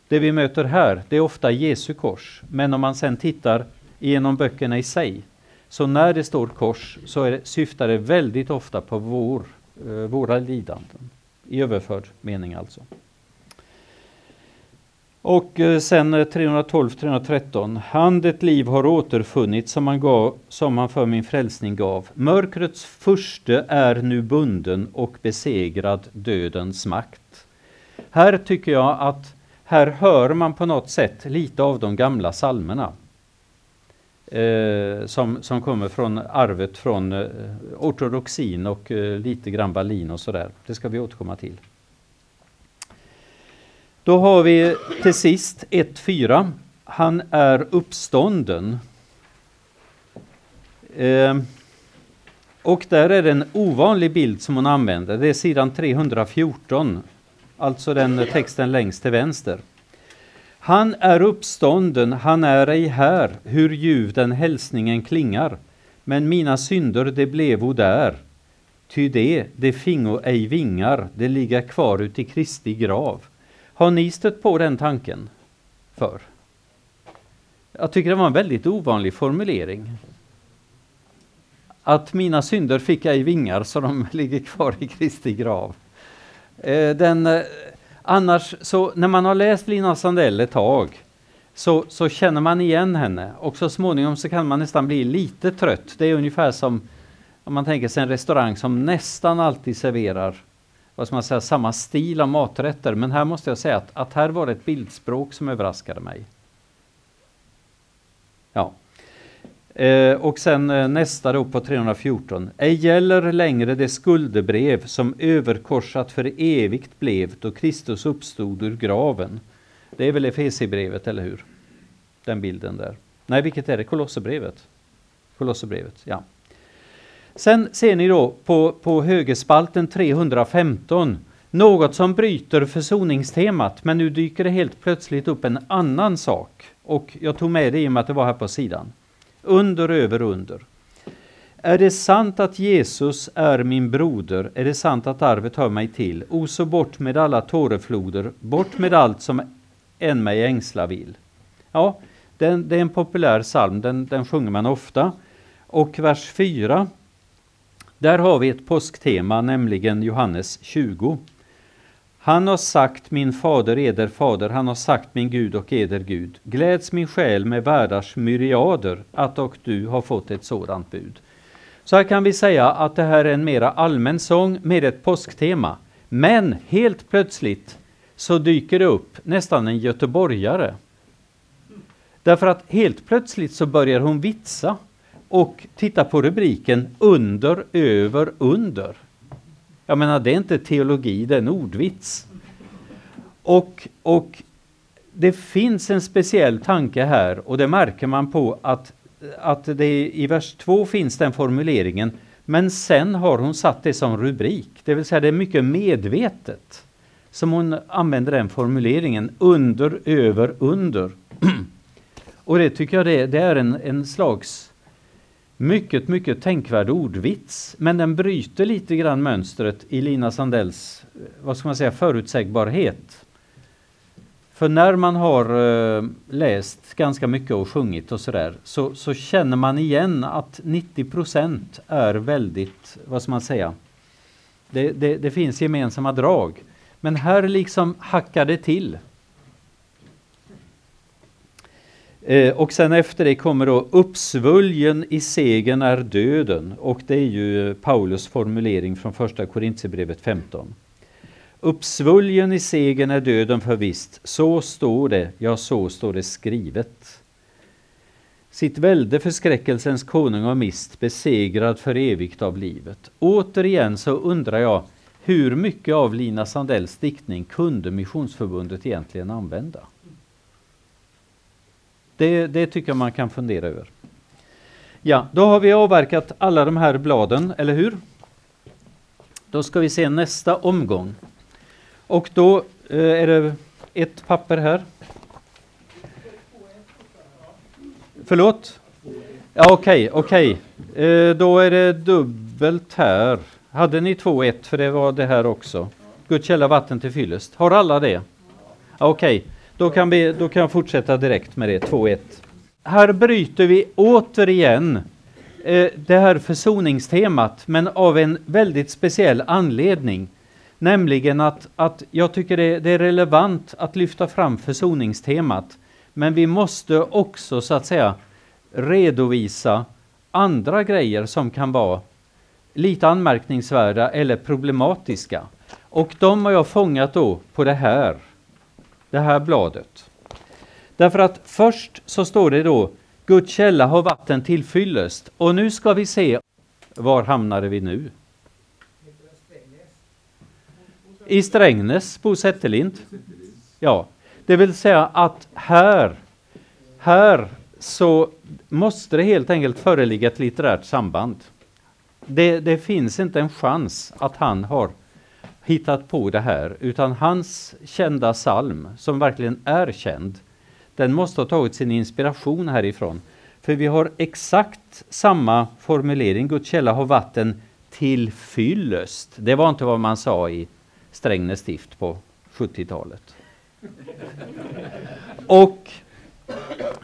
[0.07, 2.41] det vi möter här, det är ofta Jesu kors.
[2.49, 3.65] Men om man sen tittar
[3.99, 5.21] igenom böckerna i sig
[5.69, 9.43] så när det står kors så är det, syftar det väldigt ofta på vår,
[9.87, 11.09] eh, våra lidanden.
[11.47, 12.81] I överförd mening alltså.
[15.21, 17.79] Och eh, sen eh, 312-313.
[17.85, 22.09] Han ett liv har återfunnit som han, gav, som han för min frälsning gav.
[22.13, 27.47] Mörkrets furste är nu bunden och besegrad dödens makt.
[28.11, 29.34] Här tycker jag att
[29.65, 32.93] här hör man på något sätt lite av de gamla salmerna
[34.28, 37.28] eh, som, som kommer från arvet från eh,
[37.78, 40.49] ortodoxin och eh, lite grann Berlin och sådär.
[40.65, 41.58] Det ska vi återkomma till.
[44.04, 46.51] Då har vi till sist 1.4.
[46.84, 48.80] Han är uppstånden.
[50.95, 51.38] Eh,
[52.62, 55.17] och där är det en ovanlig bild som hon använder.
[55.17, 57.04] Det är sidan 314,
[57.57, 59.59] alltså den texten längst till vänster.
[60.59, 65.57] Han är uppstånden, han är ej här, hur ljuv den hälsningen klingar.
[66.03, 68.15] Men mina synder, det blevo där.
[68.87, 73.21] Ty det, det fingo ej vingar, det ligga kvar uti Kristi grav.
[73.73, 75.29] Har ni stött på den tanken
[75.95, 76.21] för?
[77.71, 79.91] Jag tycker det var en väldigt ovanlig formulering.
[81.83, 85.75] Att mina synder fick ej vingar så de ligger kvar i Kristi grav.
[86.57, 87.41] Eh, den eh,
[88.07, 91.03] Annars, så när man har läst Lina Sandell ett tag
[91.53, 95.51] så, så känner man igen henne och så småningom så kan man nästan bli lite
[95.51, 95.95] trött.
[95.97, 96.81] Det är ungefär som
[97.43, 100.35] om man tänker sig en restaurang som nästan alltid serverar
[100.95, 102.95] vad ska man säga, samma stil av maträtter.
[102.95, 106.23] Men här måste jag säga att, att här var det ett bildspråk som överraskade mig.
[108.53, 108.71] Ja.
[109.75, 112.49] Eh, och sen eh, nästa då på 314.
[112.57, 119.39] Ej gäller längre det skuldebrev som överkorsat för evigt blev då Kristus uppstod ur graven.
[119.97, 121.43] Det är väl Efesierbrevet, eller hur?
[122.25, 122.95] Den bilden där.
[123.25, 123.83] Nej, vilket är det?
[123.83, 124.67] Kolosserbrevet?
[125.38, 126.23] Kolosserbrevet, ja.
[127.35, 131.17] Sen ser ni då på, på högerspalten 315
[131.51, 136.65] något som bryter försoningstemat, men nu dyker det helt plötsligt upp en annan sak.
[136.83, 138.91] Och jag tog med det i och med att det var här på sidan.
[139.45, 140.62] Under, över, under.
[141.58, 145.88] Är det sant att Jesus är min broder, är det sant att arvet hör mig
[145.88, 146.23] till.
[146.29, 149.41] O, så bort med alla tårefloder, bort med allt som
[149.99, 151.17] än mig ängsla vill.
[151.71, 151.99] Ja,
[152.38, 155.12] den, det är en populär psalm, den, den sjunger man ofta.
[155.67, 156.88] Och vers 4.
[157.97, 161.17] Där har vi ett påsktema, nämligen Johannes 20.
[162.25, 166.39] Han har sagt min fader, eder fader, han har sagt min Gud och eder Gud.
[166.43, 171.19] Gläds min själ med världars myriader att och du har fått ett sådant bud.
[171.83, 175.03] Så här kan vi säga att det här är en mera allmän sång med ett
[175.03, 175.77] påsktema.
[176.09, 177.77] Men helt plötsligt
[178.15, 180.73] så dyker det upp nästan en göteborgare.
[182.23, 184.77] Därför att helt plötsligt så börjar hon vitsa
[185.29, 188.95] och titta på rubriken under, över, under.
[189.85, 192.27] Jag menar, det är inte teologi, det är en ordvits.
[193.43, 194.43] Och, och
[195.13, 198.93] det finns en speciell tanke här och det märker man på att,
[199.37, 202.11] att det i vers 2 finns den formuleringen
[202.45, 206.83] men sen har hon satt det som rubrik, det vill säga det är mycket medvetet
[207.31, 211.11] som hon använder den formuleringen, under, över, under.
[212.43, 214.64] och det tycker jag det, det är en, en slags
[215.57, 221.57] mycket, mycket tänkvärd ordvits, men den bryter lite grann mönstret i Lina Sandells, eh, vad
[221.57, 223.25] ska man säga, förutsägbarhet.
[224.53, 229.57] För när man har uh, läst ganska mycket och sjungit och sådär, så, så känner
[229.57, 233.73] man igen att 90% är väldigt, vad ska man säga,
[234.69, 236.63] det, det, det finns gemensamma drag.
[236.99, 238.97] Men här liksom hackar det till.
[242.27, 247.25] Eh, och sen efter det kommer då uppsvuljen i segern är döden och det är
[247.25, 250.75] ju Paulus formulering från första Korintierbrevet 15.
[251.59, 257.23] Uppsvuljen i segern är döden för visst, så står det, ja så står det skrivet.
[258.51, 263.11] Sitt välde förskräckelsens konung har mist, besegrad för evigt av livet.
[263.19, 264.83] Återigen så undrar jag,
[265.23, 269.79] hur mycket av Lina Sandells diktning kunde Missionsförbundet egentligen använda?
[272.17, 273.89] Det, det tycker jag man kan fundera över.
[275.01, 277.97] Ja, då har vi avverkat alla de här bladen, eller hur?
[279.51, 281.15] Då ska vi se nästa omgång.
[282.08, 283.54] Och då eh, är det
[283.93, 284.82] ett papper här.
[288.25, 288.80] Förlåt?
[289.54, 290.58] Ja, okej, okay, okej.
[290.91, 291.06] Okay.
[291.06, 293.39] Eh, då är det dubbelt här.
[293.71, 295.89] Hade ni 2-1, för det var det här också.
[296.28, 297.56] Guds källa vatten till fyllest.
[297.56, 298.21] Har alla det?
[298.97, 302.17] Okej, okay då, kan vi, då kan jag fortsätta direkt med det, 2-1.
[302.83, 304.99] Här bryter vi återigen
[305.63, 310.27] eh, det här försoningstemat, men av en väldigt speciell anledning.
[310.79, 315.77] Nämligen att, att jag tycker det, det är relevant att lyfta fram försoningstemat.
[316.13, 318.13] Men vi måste också så att säga
[318.71, 319.85] redovisa
[320.31, 322.01] andra grejer som kan vara
[322.73, 325.41] lite anmärkningsvärda eller problematiska.
[325.81, 328.15] Och de har jag fångat då på det här,
[329.09, 330.09] det här bladet.
[330.97, 332.91] Därför att först så står det då
[333.25, 335.29] Guds källa har vatten till fyllest.
[335.37, 336.39] Och nu ska vi se,
[336.95, 338.11] var hamnade vi nu?
[341.27, 342.93] I Strängnäs, Bo Zetterlind.
[343.79, 344.07] Ja,
[344.45, 346.15] det vill säga att här,
[346.97, 347.47] här
[347.79, 348.29] så
[348.69, 351.35] måste det helt enkelt föreligga ett litterärt samband.
[352.25, 354.89] Det, det, finns inte en chans att han har
[355.65, 360.39] hittat på det här, utan hans kända psalm, som verkligen är känd,
[360.95, 363.21] den måste ha tagit sin inspiration härifrån.
[363.62, 369.32] För vi har exakt samma formulering, Guds källa har vatten till fyllest.
[369.36, 370.67] Det var inte vad man sa i
[371.12, 372.17] Strängnäs stift på
[372.54, 373.36] 70-talet.
[375.47, 375.91] Och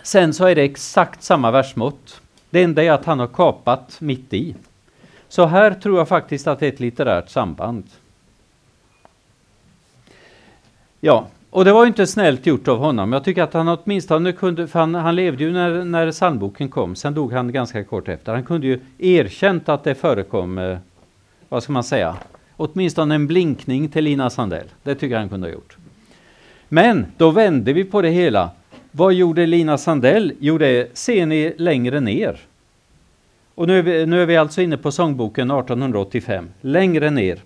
[0.03, 2.21] sen så är det exakt samma versmått.
[2.49, 4.55] Det enda är att han har kapat mitt i.
[5.27, 7.83] Så här tror jag faktiskt att det är ett litterärt samband.
[11.03, 13.13] Ja, och det var inte snällt gjort av honom.
[13.13, 16.95] Jag tycker att han åtminstone kunde, för han, han levde ju när, när sandboken kom,
[16.95, 18.33] sen dog han ganska kort efter.
[18.33, 20.77] Han kunde ju erkänt att det förekom, eh,
[21.49, 22.15] vad ska man säga,
[22.57, 24.67] åtminstone en blinkning till Lina Sandell.
[24.83, 25.77] Det tycker jag han kunde ha gjort.
[26.69, 28.49] Men då vände vi på det hela.
[28.91, 30.33] Vad gjorde Lina Sandell?
[30.39, 32.39] Jo, det ser ni längre ner.
[33.55, 37.39] Och nu är, vi, nu är vi alltså inne på sångboken 1885, längre ner.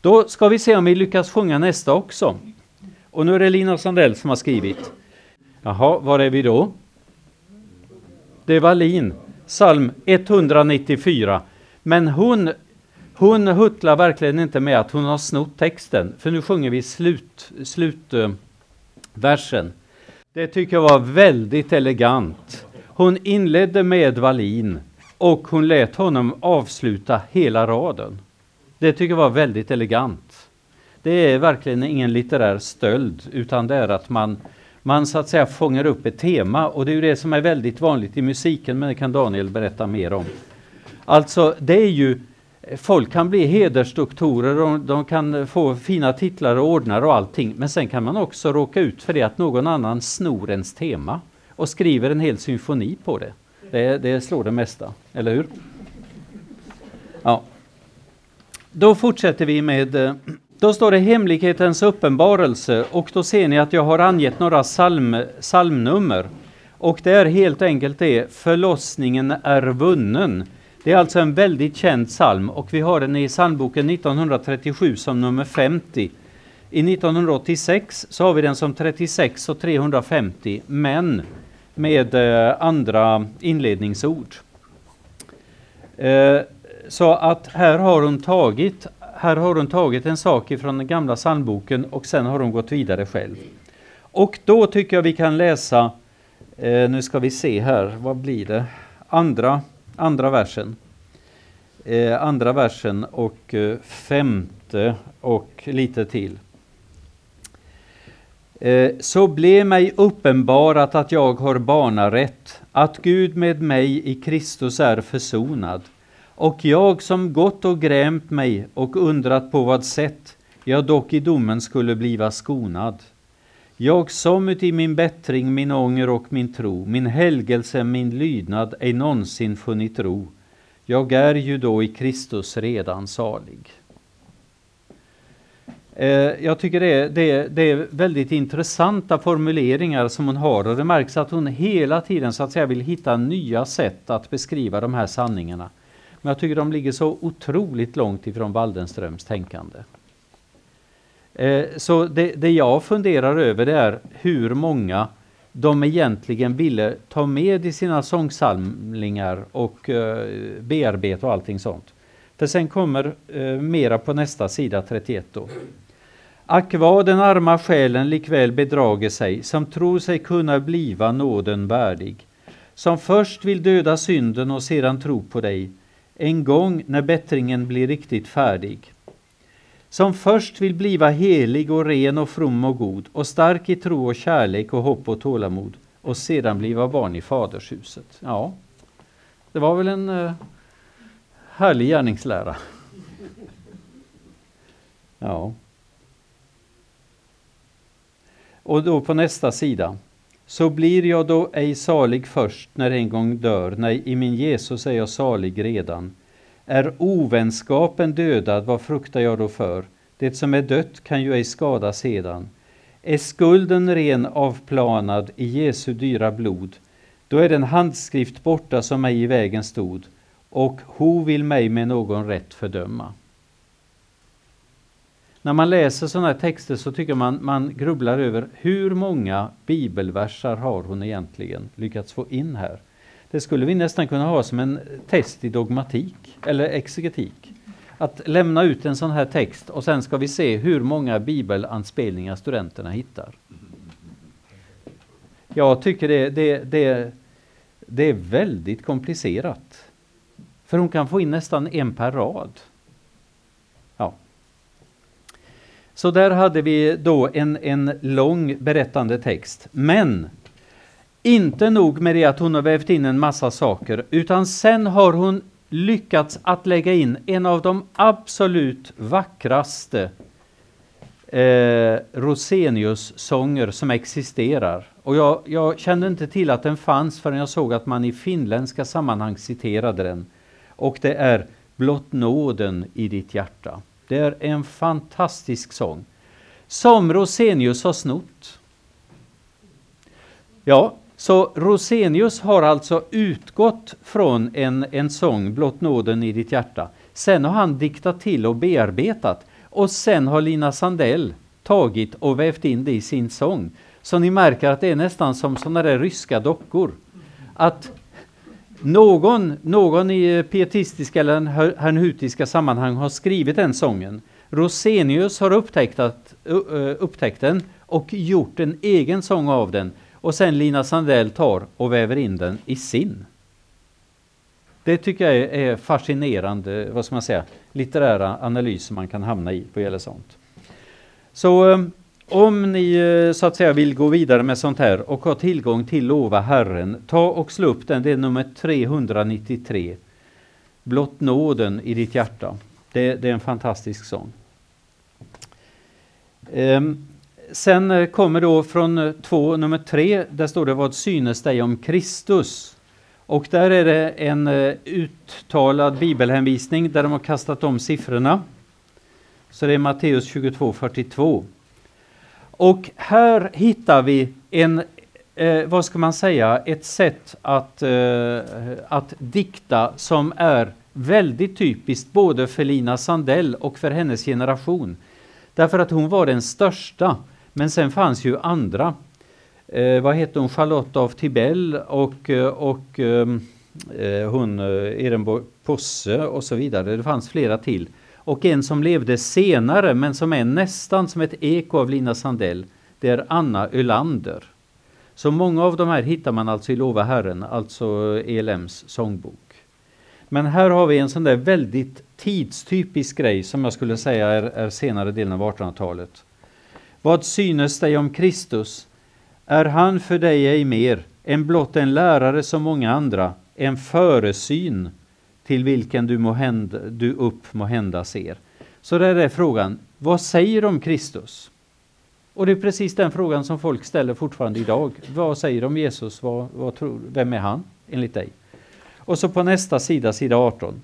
[0.00, 2.36] Då ska vi se om vi lyckas sjunga nästa också.
[3.12, 4.92] Och nu är det Lina Sandell som har skrivit.
[5.62, 6.72] Jaha, var är vi då?
[8.44, 9.14] Det var Lin,
[9.46, 11.42] psalm 194.
[11.82, 12.50] Men hon,
[13.14, 17.52] hon huttlar verkligen inte med att hon har snott texten, för nu sjunger vi slut,
[17.64, 19.72] slutversen.
[20.32, 22.66] Det tycker jag var väldigt elegant.
[22.86, 24.78] Hon inledde med Wallin
[25.18, 28.18] och hon lät honom avsluta hela raden.
[28.78, 30.31] Det tycker jag var väldigt elegant.
[31.02, 34.36] Det är verkligen ingen litterär stöld, utan det är att man,
[34.82, 37.40] man så att säga fångar upp ett tema och det är ju det som är
[37.40, 40.24] väldigt vanligt i musiken, men det kan Daniel berätta mer om.
[41.04, 42.20] Alltså, det är ju
[42.76, 47.54] Folk kan bli hedersdoktorer och de kan få fina titlar och ordnar och allting.
[47.56, 51.20] Men sen kan man också råka ut för det att någon annan snor ens tema
[51.48, 53.32] och skriver en hel symfoni på det.
[53.70, 55.46] Det, det slår det mesta, eller hur?
[57.22, 57.42] Ja.
[58.72, 60.14] Då fortsätter vi med eh,
[60.62, 65.16] då står det hemlighetens uppenbarelse och då ser ni att jag har angett några psalm,
[65.40, 66.26] psalmnummer.
[66.78, 70.44] Och det är helt enkelt det, förlossningen är vunnen.
[70.84, 75.20] Det är alltså en väldigt känd psalm och vi har den i psalmboken 1937 som
[75.20, 76.10] nummer 50.
[76.70, 81.22] I 1986 så har vi den som 36 och 350 men
[81.74, 84.34] med eh, andra inledningsord.
[85.96, 86.40] Eh,
[86.88, 88.86] så att här har hon tagit
[89.22, 92.72] här har hon tagit en sak ifrån den gamla psalmboken och sen har hon gått
[92.72, 93.36] vidare själv.
[94.00, 95.90] Och då tycker jag vi kan läsa,
[96.56, 98.64] eh, nu ska vi se här, vad blir det?
[99.08, 99.60] Andra,
[99.96, 100.76] andra versen.
[101.84, 106.38] Eh, andra versen och eh, femte och lite till.
[108.60, 114.80] Eh, så blev mig uppenbarat att jag har barnarätt, att Gud med mig i Kristus
[114.80, 115.82] är försonad
[116.34, 121.20] och jag som gått och grämt mig och undrat på vad sätt jag dock i
[121.20, 123.02] domen skulle bliva skonad.
[123.76, 128.92] Jag som uti min bättring, min ånger och min tro, min helgelse, min lydnad ej
[128.92, 130.28] någonsin funnit ro.
[130.84, 133.70] Jag är ju då i Kristus redan salig.
[135.94, 136.08] Eh,
[136.44, 140.76] jag tycker det är, det, är, det är väldigt intressanta formuleringar som hon har och
[140.76, 144.80] det märks att hon hela tiden så att säga vill hitta nya sätt att beskriva
[144.80, 145.70] de här sanningarna.
[146.22, 149.78] Men jag tycker de ligger så otroligt långt ifrån Waldenströms tänkande.
[151.34, 155.08] Eh, så det, det jag funderar över det är hur många
[155.52, 160.26] de egentligen ville ta med i sina sångsamlingar och eh,
[160.60, 161.94] bearbeta och allting sånt.
[162.38, 165.48] För sen kommer eh, mera på nästa sida 31 då.
[166.46, 172.26] Ack vad den arma själen likväl bedrager sig, som tror sig kunna bliva nåden värdig,
[172.74, 175.70] som först vill döda synden och sedan tro på dig,
[176.22, 178.92] en gång när bättringen blir riktigt färdig.
[179.88, 184.06] Som först vill bliva helig och ren och from och god och stark i tro
[184.06, 188.18] och kärlek och hopp och tålamod och sedan bliva barn i fadershuset.
[188.20, 188.52] Ja,
[189.52, 190.32] det var väl en uh,
[191.50, 192.56] härlig gärningslära.
[195.18, 195.52] Ja.
[198.62, 199.96] Och då på nästa sida.
[200.52, 204.86] Så blir jag då ej salig först när en gång dör, nej, i min Jesus
[204.86, 206.14] är jag salig redan.
[206.66, 209.84] Är ovänskapen dödad, vad fruktar jag då för?
[210.18, 212.48] Det som är dött kan ju ej skada sedan.
[213.02, 216.76] Är skulden ren avplanad i Jesu dyra blod,
[217.28, 220.04] då är den handskrift borta som mig i vägen stod,
[220.50, 223.12] och ho vill mig med någon rätt fördöma
[225.42, 230.56] när man läser sådana här texter så tycker man man grubblar över hur många bibelversar
[230.56, 232.80] har hon egentligen lyckats få in här.
[233.30, 237.52] Det skulle vi nästan kunna ha som en test i dogmatik eller exegetik.
[237.98, 242.36] Att lämna ut en sån här text och sen ska vi se hur många bibelanspelningar
[242.36, 243.34] studenterna hittar.
[245.54, 247.12] Jag tycker det, det, det,
[247.86, 249.84] det är väldigt komplicerat.
[250.64, 252.50] För hon kan få in nästan en per rad.
[255.94, 259.68] Så där hade vi då en, en lång berättande text.
[259.70, 260.30] Men
[261.22, 265.12] inte nog med det att hon har vävt in en massa saker, utan sen har
[265.12, 270.10] hon lyckats att lägga in en av de absolut vackraste
[271.26, 274.86] eh, Rosenius-sånger som existerar.
[275.02, 278.12] Och jag, jag, kände inte till att den fanns förrän jag såg att man i
[278.12, 280.26] finländska sammanhang citerade den.
[280.68, 283.82] Och det är Blott nåden i ditt hjärta.
[284.12, 286.04] Det är en fantastisk sång.
[286.66, 288.58] Som Rosenius har snott.
[290.64, 296.88] Ja, så Rosenius har alltså utgått från en, en sång, Blott nåden i ditt hjärta.
[297.12, 299.46] Sen har han diktat till och bearbetat.
[299.62, 303.70] Och sen har Lina Sandell tagit och vävt in det i sin sång.
[304.02, 306.92] Så ni märker att det är nästan som sådana där ryska dockor.
[307.54, 307.92] Att
[308.84, 311.40] någon, någon i eh, pietistiska eller
[311.80, 314.22] hernhutiska sammanhang har skrivit den sången.
[314.50, 316.34] Rosenius har upptäckt, att,
[316.98, 319.92] upptäckt den och gjort en egen sång av den.
[320.12, 323.24] Och sen Lina Sandell tar och väver in den i sin.
[324.84, 329.64] Det tycker jag är fascinerande, vad ska man säga, litterära analyser man kan hamna i
[329.74, 330.38] vad gäller sånt.
[331.32, 331.78] Så, eh,
[332.32, 335.84] om ni eh, så att säga vill gå vidare med sånt här och ha tillgång
[335.84, 339.96] till Lova Herren, ta och slå upp den, det är nummer 393.
[340.82, 342.56] Blott nåden i ditt hjärta.
[342.92, 344.32] Det, det är en fantastisk sång.
[346.52, 347.06] Um,
[347.52, 351.62] sen eh, kommer då från eh, två, nummer tre, där står det Vad synes dig
[351.62, 352.76] om Kristus?
[353.26, 354.48] Och där är det en
[354.84, 358.42] uttalad bibelhänvisning där de har kastat om siffrorna.
[359.50, 361.44] Så det är Matteus 22, 42.
[362.62, 364.82] Och här hittar vi en,
[365.34, 368.40] eh, vad ska man säga, ett sätt att, eh,
[368.88, 374.96] att dikta som är väldigt typiskt både för Lina Sandell och för hennes generation.
[375.54, 377.16] Därför att hon var den största,
[377.52, 378.94] men sen fanns ju andra.
[379.68, 383.28] Eh, vad hette hon, Charlotte av Tibell och, eh, och eh,
[383.98, 386.96] eh, hon Ehrenborg Posse och så vidare.
[386.96, 387.88] Det fanns flera till
[388.24, 392.66] och en som levde senare men som är nästan som ett eko av Lina Sandell.
[393.00, 394.44] Det är Anna Ölander.
[395.14, 397.86] Så många av de här hittar man alltså i Lova Herren, alltså
[398.26, 399.54] ELMs sångbok.
[400.28, 404.42] Men här har vi en sån där väldigt tidstypisk grej som jag skulle säga är,
[404.42, 406.24] är senare delen av 1800-talet.
[407.02, 408.86] Vad synes dig om Kristus?
[409.46, 414.90] Är han för dig ej mer än blott en lärare som många andra, en föresyn
[415.46, 418.36] till vilken du, måhända, du upp måhända ser.
[418.80, 421.50] Så där är frågan, vad säger de om Kristus?
[422.34, 424.92] Och det är precis den frågan som folk ställer fortfarande idag.
[425.14, 426.22] Vad säger de om Jesus?
[426.22, 428.28] Vad, vad tror, vem är han enligt dig?
[428.98, 430.82] Och så på nästa sida, sida 18.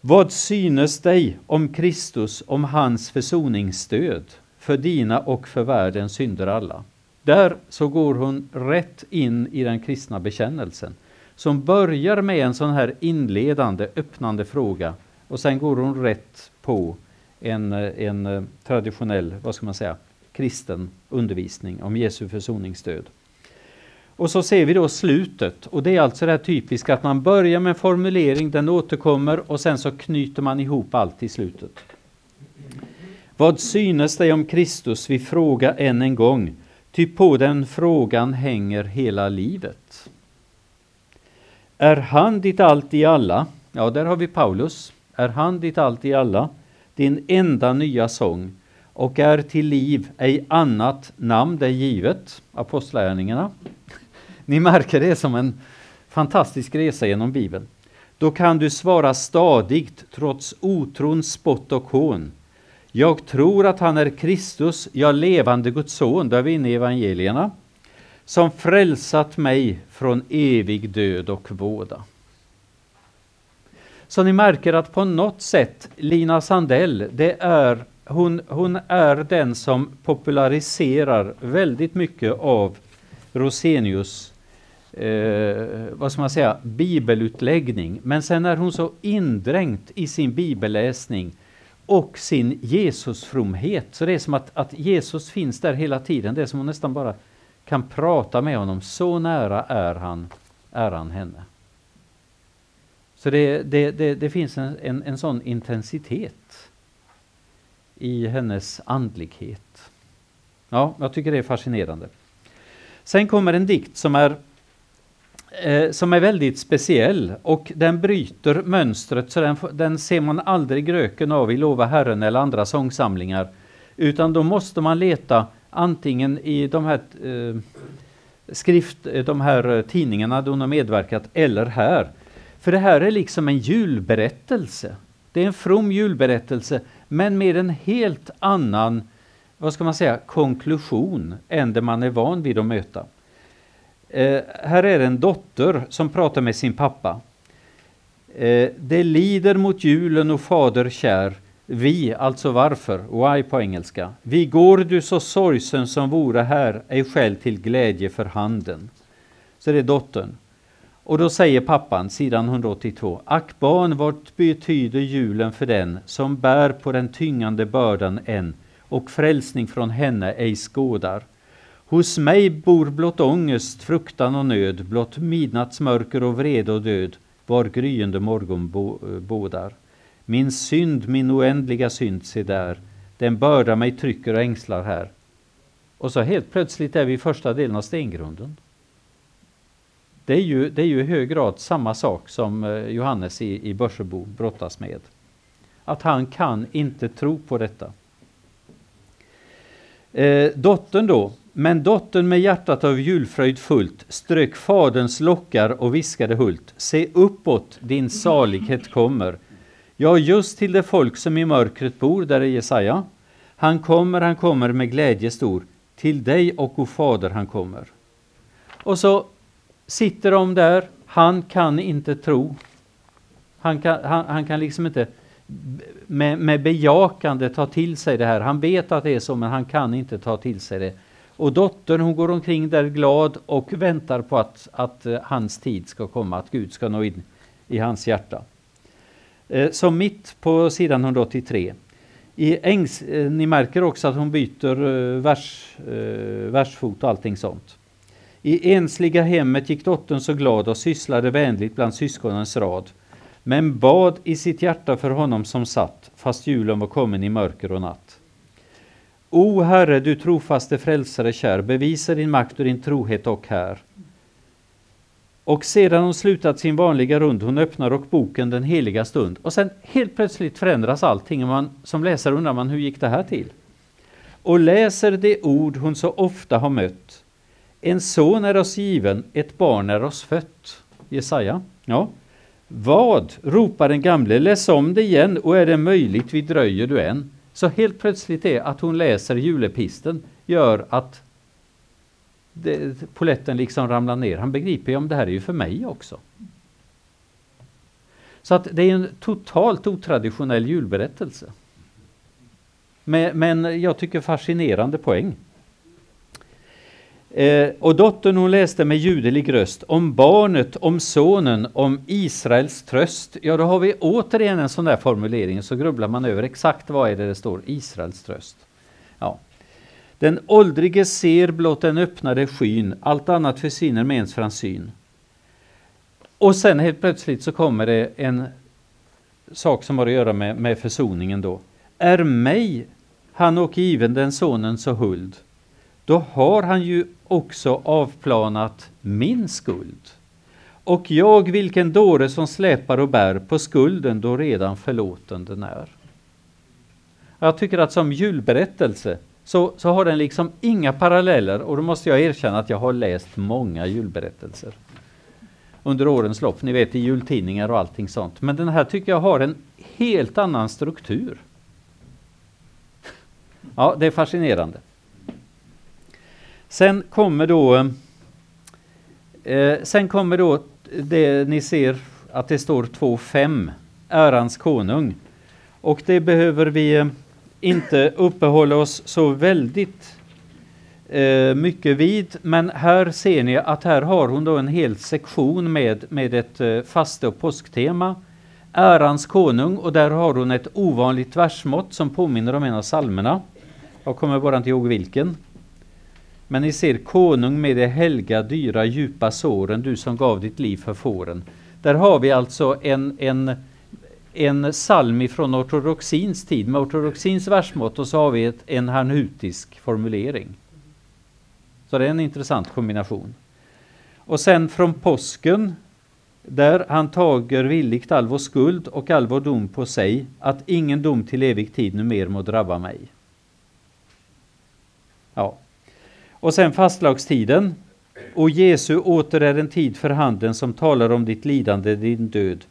[0.00, 4.24] Vad synes dig om Kristus, om hans försoningsstöd
[4.58, 6.84] för dina och för världens synder alla?
[7.22, 10.94] Där så går hon rätt in i den kristna bekännelsen
[11.36, 14.94] som börjar med en sån här inledande, öppnande fråga
[15.28, 16.96] och sen går hon rätt på
[17.40, 19.96] en, eh, en eh, traditionell, vad ska man säga,
[20.32, 23.04] kristen undervisning om Jesu försoningsstöd.
[24.16, 27.22] Och så ser vi då slutet och det är alltså det här typiska att man
[27.22, 31.80] börjar med en formulering, den återkommer och sen så knyter man ihop allt i slutet.
[33.36, 35.10] Vad synes dig om Kristus?
[35.10, 36.54] Vi fråga än en gång,
[36.92, 40.10] ty på den frågan hänger hela livet.
[41.84, 43.46] Är han ditt allt i alla?
[43.72, 44.92] Ja, där har vi Paulus.
[45.14, 46.48] Är han ditt allt i alla?
[46.94, 48.52] Din enda nya sång
[48.92, 52.42] och är till liv ej annat namn dig givet.
[52.52, 53.50] Apostlärningarna.
[54.44, 55.60] Ni märker det som en
[56.08, 57.68] fantastisk resa genom Bibeln.
[58.18, 62.32] Då kan du svara stadigt trots otrons spott och hån.
[62.92, 66.28] Jag tror att han är Kristus, ja levande Guds son.
[66.28, 67.50] Där är vi inne i evangelierna
[68.24, 72.04] som frälsat mig från evig död och våda.
[74.08, 79.54] Så ni märker att på något sätt Lina Sandell, det är, hon, hon är den
[79.54, 82.76] som populariserar väldigt mycket av
[83.32, 84.32] Rosenius
[84.92, 88.00] eh, vad ska man säga, bibelutläggning.
[88.02, 91.32] Men sen är hon så indränkt i sin bibelläsning
[91.86, 93.86] och sin Jesusfromhet.
[93.90, 96.34] Så det är som att, att Jesus finns där hela tiden.
[96.34, 97.14] Det är som hon nästan bara
[97.64, 98.80] kan prata med honom.
[98.80, 100.28] Så nära är han,
[100.72, 101.42] är han henne.
[103.16, 106.68] Så det, det, det, det finns en, en, en sån intensitet
[107.98, 109.90] i hennes andlighet.
[110.68, 112.08] Ja, jag tycker det är fascinerande.
[113.04, 114.36] Sen kommer en dikt som är
[115.62, 120.92] eh, som är väldigt speciell och den bryter mönstret så den, den ser man aldrig
[120.92, 123.48] röken av i Lova Herren eller andra sångsamlingar.
[123.96, 127.56] Utan då måste man leta antingen i de här eh,
[128.48, 132.08] skrift, eh, de här eh, tidningarna där hon har medverkat eller här.
[132.60, 134.96] För det här är liksom en julberättelse.
[135.32, 139.02] Det är en from julberättelse men med en helt annan,
[139.58, 143.06] vad ska man säga, konklusion än det man är van vid att möta.
[144.08, 147.20] Eh, här är en dotter som pratar med sin pappa.
[148.36, 151.34] Eh, det lider mot julen och fader kär.
[151.66, 154.12] Vi, alltså varför, why på engelska.
[154.22, 158.90] Vi går du så sorgsen som vore här, ej själv till glädje för handen.
[159.58, 160.36] Så det är dottern.
[161.04, 166.70] Och då säger pappan, sidan 182, Ack barn, vad betyder julen för den som bär
[166.70, 171.22] på den tyngande bördan än och frälsning från henne ej skådar?
[171.86, 177.64] Hos mig bor blott ångest, fruktan och nöd, blott midnattsmörker och vrede och död, var
[177.64, 179.74] gryende morgon bo, bådar.
[180.24, 182.80] Min synd, min oändliga synd, se där,
[183.18, 185.10] den bördar mig, trycker och ängslar här.
[185.98, 188.56] Och så helt plötsligt är vi i första delen av stengrunden.
[190.24, 193.68] Det är ju, det är ju i hög grad samma sak som eh, Johannes i,
[193.68, 195.00] i Börsebo brottas med.
[195.84, 197.92] Att han kan inte tro på detta.
[200.12, 206.34] Eh, dottern då, men dottern med hjärtat av julfröjd fullt strök faderns lockar och viskade
[206.34, 206.74] hult.
[206.76, 209.38] Se uppåt, din salighet kommer.
[209.96, 213.04] Ja, just till det folk som i mörkret bor, där är Jesaja.
[213.56, 215.62] Han kommer, han kommer med glädje stor.
[215.96, 217.84] Till dig och o fader han kommer.
[218.82, 219.26] Och så
[219.86, 222.56] sitter de där, han kan inte tro.
[223.58, 225.06] Han kan, han, han kan liksom inte
[226.06, 228.40] med, med bejakande ta till sig det här.
[228.40, 230.92] Han vet att det är så, men han kan inte ta till sig det.
[231.36, 235.88] Och dottern hon går omkring där glad och väntar på att, att eh, hans tid
[235.88, 237.22] ska komma, att Gud ska nå in
[237.68, 238.42] i hans hjärta.
[239.54, 241.74] Eh, som mitt på sidan 183.
[242.36, 245.76] I Engs, eh, ni märker också att hon byter eh, vers,
[246.50, 247.78] versfot och allting sånt.
[248.42, 252.90] I ensliga hemmet gick dottern så glad och sysslade vänligt bland syskonens rad
[253.42, 257.72] men bad i sitt hjärta för honom som satt, fast julen var kommen i mörker
[257.72, 258.20] och natt.
[259.30, 263.78] O Herre, du trofaste frälsare kär, bevisa din makt och din trohet och här.
[265.44, 269.38] Och sedan hon slutat sin vanliga rund, hon öppnar och boken den heliga stund.
[269.42, 271.42] Och sen helt plötsligt förändras allting.
[271.42, 273.52] Och man, som läsare undrar man, hur gick det här till?
[274.42, 277.24] Och läser det ord hon så ofta har mött.
[277.80, 280.82] En son är oss given, ett barn är oss fött.
[281.08, 281.62] Jesaja.
[281.84, 282.08] Ja.
[282.68, 283.32] Vad?
[283.42, 287.30] ropar den gamle, läs om det igen och är det möjligt vi dröjer du än.
[287.52, 291.22] Så helt plötsligt är att hon läser julepisten gör att
[292.54, 294.38] det, poletten liksom ramlar ner.
[294.38, 296.18] Han begriper ju om det här är ju för mig också.
[298.42, 301.46] Så att det är en totalt otraditionell julberättelse.
[303.04, 305.36] Men, jag tycker fascinerande poäng.
[307.30, 313.36] Eh, och dottern hon läste med ljudlig röst om barnet, om sonen, om Israels tröst.
[313.42, 317.10] Ja, då har vi återigen en sån där formulering, så grubblar man över exakt vad
[317.10, 318.63] är det det står, Israels tröst.
[320.24, 324.92] Den åldrige ser blott den öppnade skyn, allt annat försvinner med ens från syn.
[326.38, 328.44] Och sen helt plötsligt så kommer det en
[329.52, 331.60] sak som har att göra med, med försoningen då.
[331.98, 332.86] Är mig
[333.32, 335.36] han och given den sonen så huld,
[336.04, 340.10] då har han ju också avplanat min skuld.
[340.84, 345.88] Och jag vilken dåre som släpar och bär på skulden då redan förlåten den är.
[347.38, 352.08] Jag tycker att som julberättelse så, så har den liksom inga paralleller och då måste
[352.08, 354.74] jag erkänna att jag har läst många julberättelser
[355.82, 358.42] under årens lopp, ni vet i jultidningar och allting sånt.
[358.42, 359.56] Men den här tycker jag har en
[359.96, 361.38] helt annan struktur.
[363.76, 364.78] Ja, det är fascinerande.
[366.68, 367.86] Sen kommer då eh,
[369.56, 370.62] eh, Sen kommer då
[370.98, 371.96] det ni ser
[372.32, 373.70] att det står 2.5
[374.08, 375.14] Ärans konung.
[375.80, 377.06] Och det behöver vi eh,
[377.64, 380.16] inte uppehålla oss så väldigt
[381.08, 382.36] eh, mycket vid.
[382.42, 386.60] Men här ser ni att här har hon då en hel sektion med, med ett
[386.60, 388.16] eh, faste och påsktema.
[388.72, 393.40] Ärans konung och där har hon ett ovanligt versmått som påminner om en av psalmerna.
[394.04, 395.36] Jag kommer bara inte ihåg vilken.
[396.48, 400.76] Men ni ser konung med de helga, dyra, djupa såren, du som gav ditt liv
[400.76, 401.42] för fåren.
[401.82, 403.56] Där har vi alltså en, en,
[404.34, 409.80] en psalm från ortodoxins tid med ortodoxins versmått och så har vi ett, en hanutisk
[409.80, 410.48] formulering.
[411.90, 413.34] Så det är en intressant kombination.
[414.18, 415.74] Och sen från påsken
[416.42, 421.02] där han tager villigt all vår skuld och all vår dom på sig, att ingen
[421.02, 422.98] dom till evig tid nu mer må drabba mig.
[425.34, 425.56] Ja,
[426.32, 427.74] och sen fastlagstiden.
[428.34, 432.64] Och Jesu åter är en tid för handen som talar om ditt lidande, din död.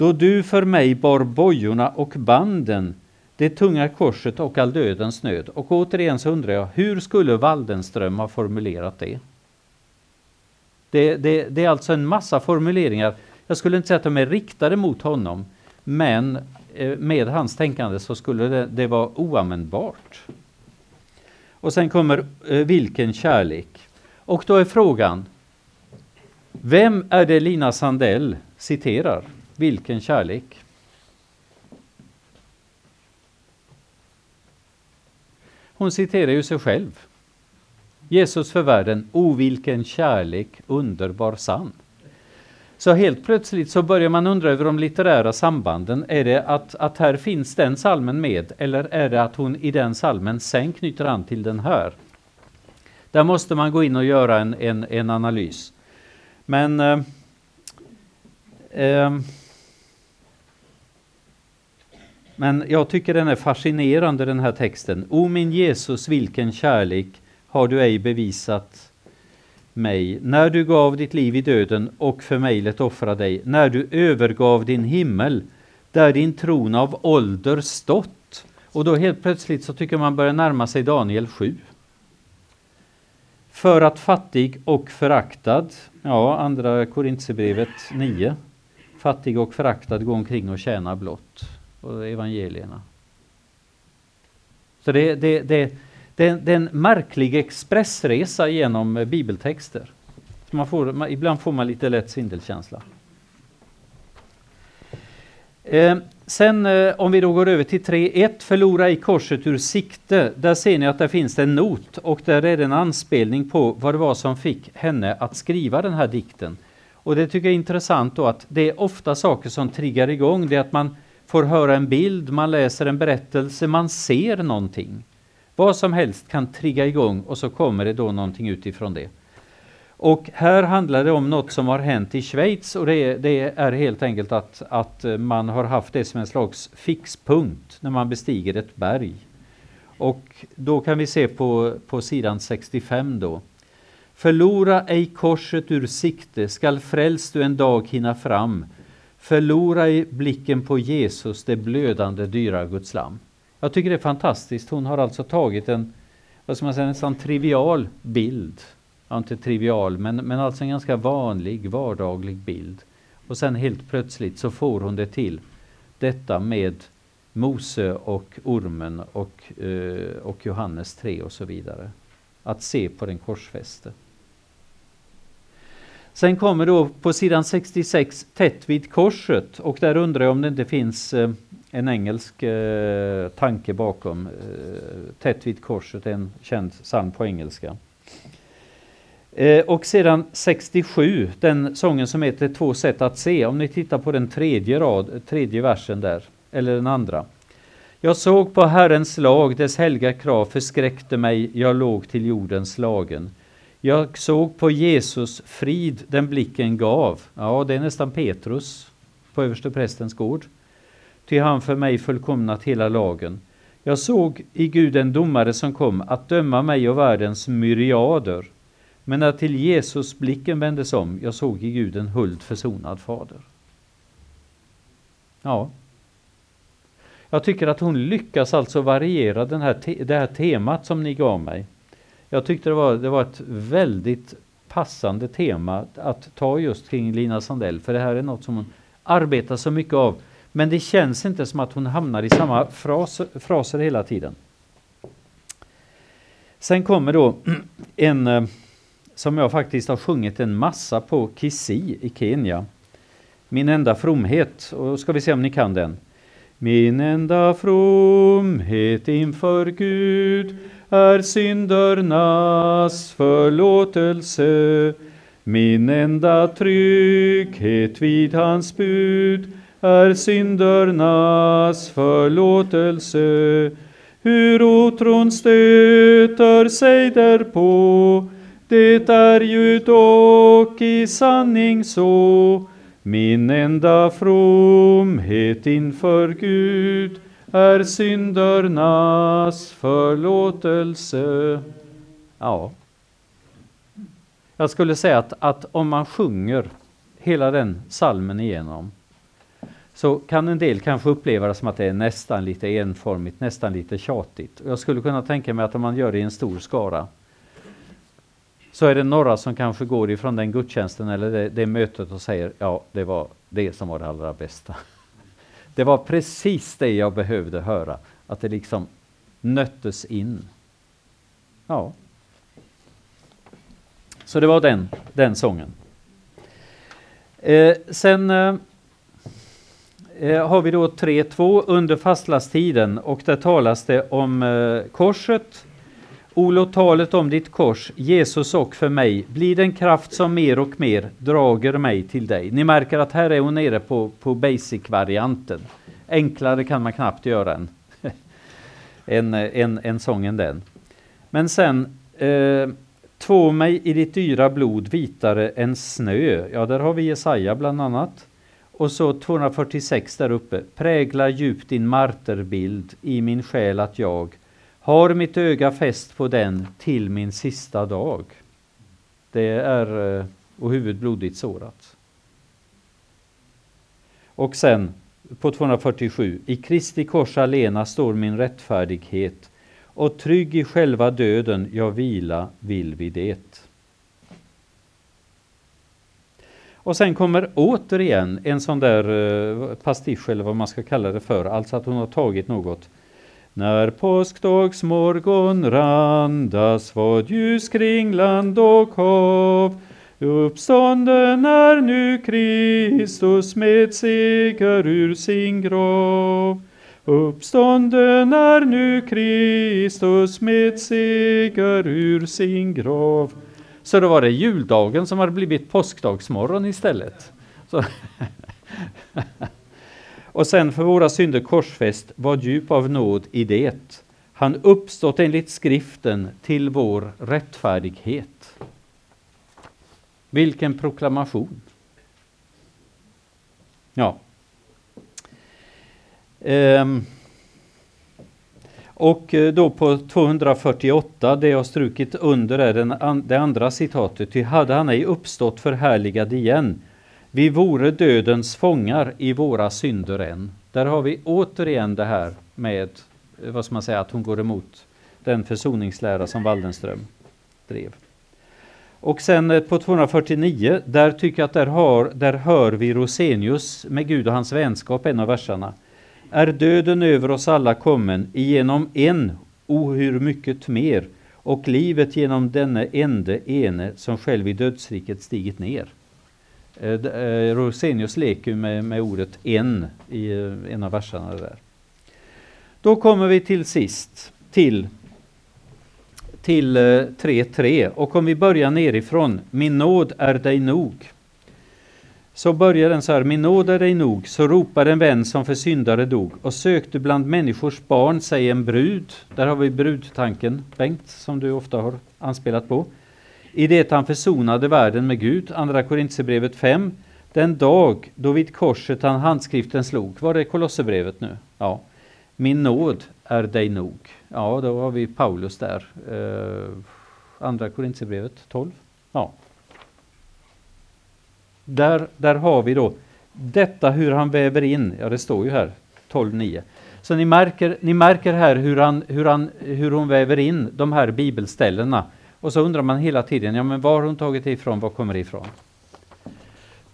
[0.00, 2.94] Då du för mig bar bojorna och banden,
[3.36, 5.48] det tunga korset och all dödens nöd.
[5.48, 9.18] Och återigen så undrar jag, hur skulle Waldenström ha formulerat det?
[10.90, 13.14] Det, det, det är alltså en massa formuleringar.
[13.46, 15.44] Jag skulle inte säga att de är riktade mot honom,
[15.84, 16.38] men
[16.74, 20.20] eh, med hans tänkande så skulle det, det vara oanvändbart.
[21.52, 23.78] Och sen kommer eh, vilken kärlek.
[24.18, 25.24] Och då är frågan,
[26.52, 29.24] vem är det Lina Sandell citerar?
[29.60, 30.44] Vilken kärlek?
[35.74, 36.98] Hon citerar ju sig själv.
[38.08, 41.72] Jesus för världen, o vilken kärlek, underbar sann.
[42.78, 46.04] Så helt plötsligt så börjar man undra över de litterära sambanden.
[46.08, 49.70] Är det att, att här finns den salmen med eller är det att hon i
[49.70, 51.92] den salmen sen knyter an till den här?
[53.10, 55.72] Där måste man gå in och göra en, en, en analys.
[56.46, 57.00] Men eh,
[58.70, 59.10] eh,
[62.40, 65.06] men jag tycker den är fascinerande den här texten.
[65.08, 67.06] O min Jesus, vilken kärlek
[67.46, 68.92] har du ej bevisat
[69.72, 73.68] mig, när du gav ditt liv i döden och för mig lät offra dig, när
[73.68, 75.42] du övergav din himmel,
[75.92, 78.46] där din tron av ålder stått.
[78.64, 81.54] Och då helt plötsligt så tycker man börjar närma sig Daniel 7.
[83.50, 85.68] För att fattig och föraktad,
[86.02, 88.36] ja, andra Korintierbrevet 9,
[88.98, 92.82] fattig och föraktad gå omkring och tjäna blott, och evangelierna.
[94.84, 95.72] Så det, det, det,
[96.16, 99.90] det, det är en märklig expressresa genom bibeltexter.
[100.50, 102.82] man får, man, ibland får man lite lätt sindelkänsla.
[105.64, 110.32] Eh, sen eh, om vi då går över till 3.1, förlora i korset ur sikte.
[110.36, 113.72] Där ser ni att det finns en not och där är det en anspelning på
[113.72, 116.56] vad det var som fick henne att skriva den här dikten.
[116.94, 120.48] Och det tycker jag är intressant då att det är ofta saker som triggar igång.
[120.48, 120.96] Det är att man
[121.30, 125.04] får höra en bild, man läser en berättelse, man ser någonting.
[125.56, 129.08] Vad som helst kan trigga igång och så kommer det då någonting utifrån det.
[129.88, 133.40] Och här handlar det om något som har hänt i Schweiz och det är, det
[133.56, 137.90] är helt enkelt att, att eh, man har haft det som en slags fixpunkt när
[137.90, 139.14] man bestiger ett berg.
[139.98, 143.40] Och då kan vi se på, på sidan 65 då.
[144.14, 148.66] Förlora ej korset ur sikte, skall frälst du en dag hinna fram.
[149.20, 153.18] Förlora i blicken på Jesus, det blödande dyra Guds lam.
[153.60, 154.70] Jag tycker det är fantastiskt.
[154.70, 155.92] Hon har alltså tagit en,
[156.46, 158.60] vad ska man säga, nästan trivial bild.
[159.08, 162.82] Ja, inte trivial, men, men alltså en ganska vanlig, vardaglig bild.
[163.26, 165.40] Och sen helt plötsligt så får hon det till
[165.98, 166.84] detta med
[167.32, 171.90] Mose och ormen och, eh, och Johannes 3 och så vidare.
[172.42, 173.92] Att se på den korsfäste.
[176.12, 180.48] Sen kommer då på sidan 66 tätt vid korset och där undrar jag om det
[180.48, 181.30] inte finns eh,
[181.70, 184.26] en engelsk eh, tanke bakom.
[184.26, 187.76] Eh, tätt vid korset är en känd psalm på engelska.
[189.32, 193.46] Eh, och sedan 67, den sången som heter Två sätt att se.
[193.46, 197.24] Om ni tittar på den tredje, rad, tredje versen där, eller den andra.
[198.00, 203.30] Jag såg på Herrens lag, dess helga krav förskräckte mig, jag låg till jorden slagen.
[203.80, 207.20] Jag såg på Jesus frid den blicken gav.
[207.34, 208.90] Ja, det är nästan Petrus
[209.34, 210.44] på översteprästens gård.
[211.26, 213.40] Ty han för mig fullkomnat hela lagen.
[213.82, 218.46] Jag såg i Gud en domare som kom att döma mig och världens myriader.
[219.04, 223.38] Men när till Jesus blicken vändes om, jag såg i Gud en huld försonad fader.
[225.42, 225.70] Ja.
[227.30, 231.40] Jag tycker att hon lyckas alltså variera den här det här temat som ni gav
[231.40, 231.66] mig.
[232.32, 234.34] Jag tyckte det var, det var ett väldigt
[234.68, 238.66] passande tema att ta just kring Lina Sandell, för det här är något som hon
[239.02, 240.20] arbetar så mycket av.
[240.52, 244.34] Men det känns inte som att hon hamnar i samma fras, fraser hela tiden.
[246.58, 247.34] Sen kommer då
[247.96, 248.44] en eh,
[249.14, 252.64] som jag faktiskt har sjungit en massa på Kisii i Kenya.
[253.48, 255.96] Min enda fromhet, och ska vi se om ni kan den.
[256.58, 260.56] Min enda fromhet inför Gud
[260.90, 264.94] är syndernas förlåtelse.
[265.44, 273.70] Min enda trygghet vid hans bud är syndernas förlåtelse.
[274.22, 278.28] Hur otron stöter sig därpå,
[278.68, 282.64] det är ju dock i sanning så.
[283.02, 287.20] Min enda fromhet inför Gud
[287.52, 291.60] är syndernas förlåtelse.
[292.38, 292.70] Ja.
[294.56, 296.64] Jag skulle säga att, att om man sjunger
[297.18, 298.92] hela den salmen igenom
[299.94, 303.72] så kan en del kanske uppleva det som att det är nästan lite enformigt, nästan
[303.72, 304.62] lite tjatigt.
[304.66, 307.06] Jag skulle kunna tänka mig att om man gör det i en stor skara
[308.72, 312.22] så är det några som kanske går ifrån den gudstjänsten eller det, det mötet och
[312.22, 314.76] säger ja, det var det som var det allra bästa.
[315.80, 318.86] Det var precis det jag behövde höra, att det liksom
[319.40, 320.48] nöttes in.
[321.66, 321.92] Ja.
[324.24, 325.72] Så det var den, den sången.
[327.38, 328.54] Eh, sen eh,
[330.18, 335.66] eh har vi då 3.2 under fastlastiden och där talas det om eh, korset.
[336.34, 340.80] Olo talet om ditt kors, Jesus och för mig, blir den kraft som mer och
[340.80, 342.50] mer drager mig till dig.
[342.50, 345.60] Ni märker att här är hon nere på, på basic-varianten.
[346.08, 347.68] Enklare kan man knappt göra en,
[349.06, 350.62] en, en, en sång än den.
[351.30, 352.68] Men sen, eh,
[353.18, 356.48] två mig i ditt dyra blod vitare än snö.
[356.52, 358.26] Ja, där har vi Jesaja bland annat.
[358.72, 360.62] och så 246 där uppe.
[360.76, 364.36] Prägla djupt din marterbild i min själ att jag
[364.80, 368.24] har mitt öga fäst på den till min sista dag.
[369.32, 370.24] Det är eh,
[370.58, 371.96] och huvudet blodigt sårat.
[374.34, 374.94] Och sen
[375.40, 376.40] på 247.
[376.46, 379.50] I Kristi kors alena står min rättfärdighet
[379.84, 383.66] och trygg i själva döden jag vila vill vid det.
[386.74, 391.20] Och sen kommer återigen en sån där eh, pastisch eller vad man ska kalla det
[391.20, 392.88] för, alltså att hon har tagit något.
[393.60, 399.80] När påskdagsmorgon randas vad ljus kring land och hav
[400.18, 406.62] Uppstånden är nu Kristus med seger ur sin grav.
[407.04, 413.32] Uppstånden är nu Kristus med seger ur sin grav.
[413.82, 417.32] Så då var det juldagen som hade blivit påskdagsmorgon istället.
[420.32, 424.02] Och sen för våra synder korsfäst var djup av nåd i det.
[424.32, 428.54] Han uppstått enligt skriften till vår rättfärdighet.
[430.30, 431.60] Vilken proklamation!
[433.94, 434.16] Ja.
[436.40, 437.06] Ehm.
[438.86, 444.32] Och eh, då på 248, det jag strukit under är den, det andra citatet.
[444.32, 446.82] Ty hade han ej uppstått förhärligad igen,
[447.30, 450.50] vi vore dödens fångar i våra synder än.
[450.72, 452.88] Där har vi återigen det här med,
[453.44, 454.86] eh, vad ska man säga, att hon går emot
[455.24, 457.06] den försoningslära som Waldenström
[457.68, 457.94] drev.
[459.00, 463.86] Och sen eh, på 249, där tycker jag att där, har, där hör vi Rosenius
[463.88, 465.74] med Gud och hans vänskap, en av verserna.
[466.30, 469.32] Är döden över oss alla kommen, igenom en,
[469.66, 475.86] ohur mycket mer, och livet genom denne ende ene som själv i dödsriket stigit ner.
[476.82, 481.56] Eh, eh, Rosenius leker med, med ordet en i eh, en av verserna där.
[482.82, 484.88] Då kommer vi till sist till
[486.42, 490.94] till 3.3 eh, och om vi börjar nerifrån, min nåd är dig nog.
[492.34, 495.44] Så börjar den så här, min nåd är dig nog, så ropar en vän som
[495.44, 499.12] för syndare dog och sökte bland människors barn sig en brud.
[499.34, 502.86] Där har vi brudtanken, Bengt, som du ofta har anspelat på.
[503.52, 506.92] I det han försonade världen med Gud, Andra Korintierbrevet 5.
[507.32, 511.36] Den dag då vid korset han handskriften slog, var det Kolosserbrevet nu?
[511.58, 511.80] Ja.
[512.36, 513.98] Min nåd är dig nog.
[514.28, 515.86] Ja, då har vi Paulus där.
[516.10, 518.70] Eh, andra Korintierbrevet 12.
[519.12, 519.32] Ja.
[521.64, 522.92] Där, där har vi då
[523.32, 525.72] detta hur han väver in, ja det står ju här
[526.12, 526.62] 12.9.
[527.02, 530.92] Så ni märker, ni märker här hur, han, hur, han, hur hon väver in de
[530.92, 532.04] här bibelställena.
[532.40, 534.90] Och så undrar man hela tiden, ja men var har hon tagit det ifrån, var
[534.90, 535.46] kommer det ifrån?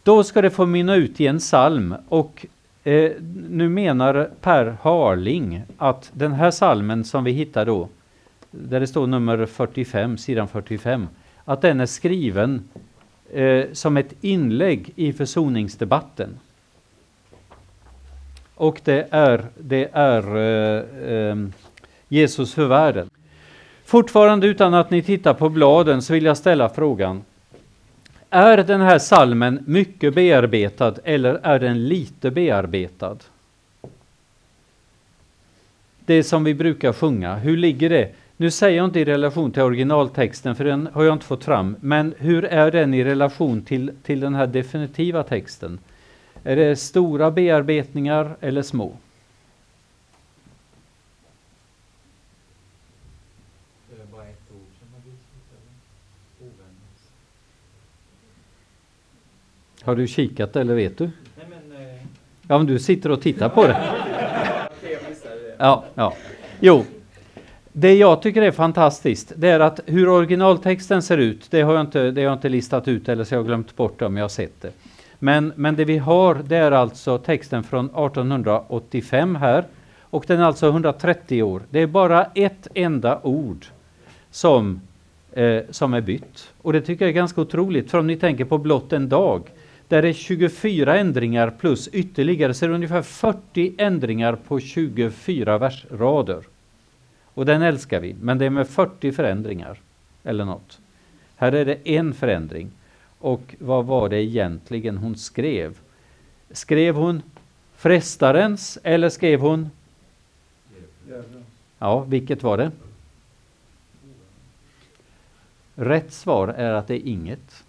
[0.02, 2.46] Då ska det få mynna ut i en psalm och
[2.86, 3.12] Eh,
[3.50, 7.88] nu menar Per Harling att den här salmen som vi hittar då,
[8.50, 11.08] där det står nummer 45, sidan 45,
[11.44, 12.68] att den är skriven
[13.32, 16.38] eh, som ett inlägg i försoningsdebatten.
[18.54, 21.36] Och det är, det är eh, eh
[22.08, 23.10] Jesus för världen.
[23.86, 27.24] Fortfarande utan att ni tittar på bladen så vill jag ställa frågan
[28.30, 33.16] är den här salmen mycket bearbetad eller är den lite bearbetad?
[36.06, 38.10] Det som vi brukar sjunga, hur ligger det?
[38.36, 41.76] Nu säger jag inte i relation till originaltexten för den har jag inte fått fram,
[41.80, 45.78] men hur är den i relation till, till den här definitiva texten?
[46.44, 48.92] Är det stora bearbetningar eller små?
[59.82, 61.04] Har du kikat eller vet du?
[61.04, 62.02] Nej, men, eh...
[62.48, 63.76] Ja, men du sitter och tittar på det.
[65.58, 66.14] ja, ja.
[66.60, 66.84] Jo,
[67.72, 71.80] det jag tycker är fantastiskt, det är att hur originaltexten ser ut, det har jag
[71.80, 74.16] inte, det har jag inte listat ut eller så jag har glömt bort det om
[74.16, 74.72] jag har sett det.
[75.18, 79.64] Men, men det vi har, det är alltså texten från 1885 här.
[80.00, 81.62] Och den är alltså 130 år.
[81.70, 83.66] Det är bara ett enda ord
[84.30, 84.80] som,
[85.32, 86.52] eh, som är bytt.
[86.62, 89.42] Och det tycker jag är ganska otroligt, för om ni tänker på blott en dag,
[89.88, 96.44] där är 24 ändringar plus ytterligare, så det är ungefär 40 ändringar på 24 versrader.
[97.24, 99.80] Och den älskar vi, men det är med 40 förändringar
[100.24, 100.78] eller något.
[101.36, 102.70] Här är det en förändring.
[103.18, 105.78] Och vad var det egentligen hon skrev?
[106.50, 107.22] Skrev hon
[107.76, 109.70] frestarens eller skrev hon?
[111.78, 112.70] Ja, vilket var det?
[115.74, 117.64] Rätt svar är att det är inget.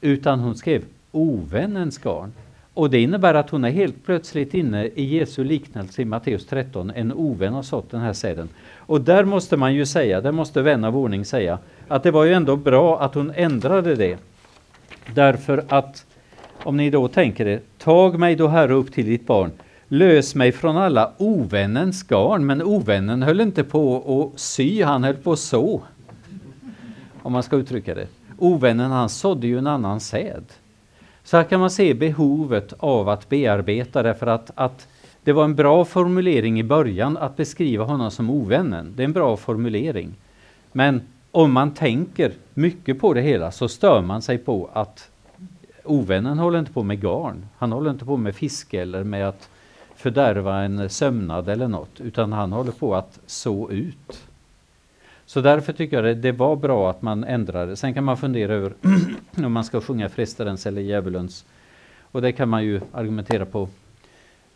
[0.00, 2.32] Utan hon skrev ovännens garn.
[2.74, 6.90] och det innebär att hon är helt plötsligt inne i Jesu liknelse i Matteus 13.
[6.90, 8.48] En ovän har sått den här säden.
[8.76, 12.24] Och där måste man ju säga, där måste vän av ordning säga, att det var
[12.24, 14.18] ju ändå bra att hon ändrade det.
[15.14, 16.06] Därför att,
[16.62, 19.50] om ni då tänker er, tag mig då Herre upp till ditt barn,
[19.88, 22.46] lös mig från alla ovännens garn.
[22.46, 23.96] Men ovännen höll inte på
[24.34, 25.82] att sy, han höll på att så.
[27.22, 28.06] Om man ska uttrycka det.
[28.38, 30.44] Ovännen han sådde ju en annan säd.
[31.26, 34.88] Så här kan man se behovet av att bearbeta därför att, att
[35.24, 38.92] det var en bra formulering i början att beskriva honom som ovännen.
[38.96, 40.14] Det är en bra formulering.
[40.72, 41.00] Men
[41.30, 45.10] om man tänker mycket på det hela så stör man sig på att
[45.84, 47.46] ovännen håller inte på med garn.
[47.58, 49.48] Han håller inte på med fiske eller med att
[49.96, 54.26] fördärva en sömnad eller något, utan han håller på att så ut.
[55.26, 57.76] Så därför tycker jag det, det var bra att man ändrade.
[57.76, 58.72] Sen kan man fundera över
[59.44, 61.44] om man ska sjunga frestarens eller djävulens.
[62.00, 63.68] Och det kan man ju argumentera på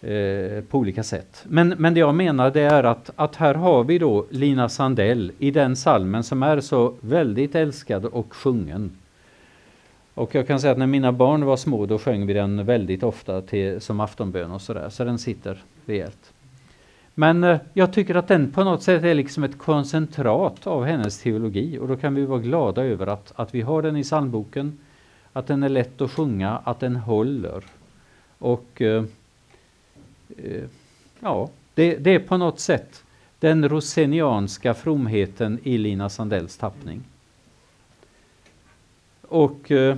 [0.00, 1.44] eh, på olika sätt.
[1.48, 5.32] Men, men det jag menar det är att, att här har vi då Lina Sandell
[5.38, 8.90] i den salmen som är så väldigt älskad och sjungen.
[10.14, 13.02] Och jag kan säga att när mina barn var små då sjöng vi den väldigt
[13.02, 16.32] ofta till, som aftonbön och sådär, så den sitter rejält.
[17.20, 21.18] Men eh, jag tycker att den på något sätt är liksom ett koncentrat av hennes
[21.18, 24.78] teologi och då kan vi vara glada över att, att vi har den i psalmboken,
[25.32, 27.64] att den är lätt att sjunga, att den håller.
[28.38, 29.04] Och eh,
[30.38, 30.64] eh
[31.20, 33.04] ja, det, det, är på något sätt
[33.38, 37.02] den rosenianska fromheten i Lina Sandells tappning.
[39.22, 39.96] Och eh,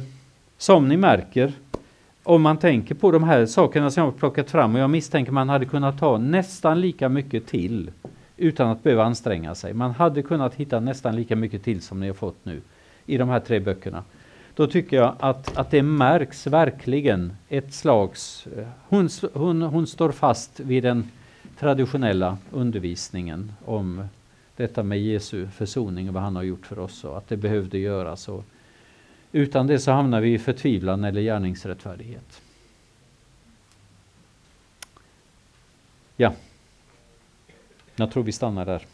[0.58, 1.52] som ni märker
[2.22, 5.32] om man tänker på de här sakerna som jag har plockat fram och jag misstänker
[5.32, 7.90] man hade kunnat ta nästan lika mycket till
[8.36, 9.74] utan att behöva anstränga sig.
[9.74, 12.60] Man hade kunnat hitta nästan lika mycket till som ni har fått nu
[13.06, 14.04] i de här tre böckerna.
[14.54, 18.46] Då tycker jag att, att det märks verkligen ett slags...
[18.56, 21.08] Eh, hon, hon, hon står fast vid den
[21.58, 24.04] traditionella undervisningen om
[24.56, 27.78] detta med Jesu försoning och vad han har gjort för oss och att det behövde
[27.78, 28.28] göras.
[28.28, 28.44] Och
[29.32, 32.42] utan det så hamnar vi i förtvivlan eller gärningsrättfärdighet.
[36.16, 36.34] Ja,
[37.96, 38.86] jag tror vi stannar där.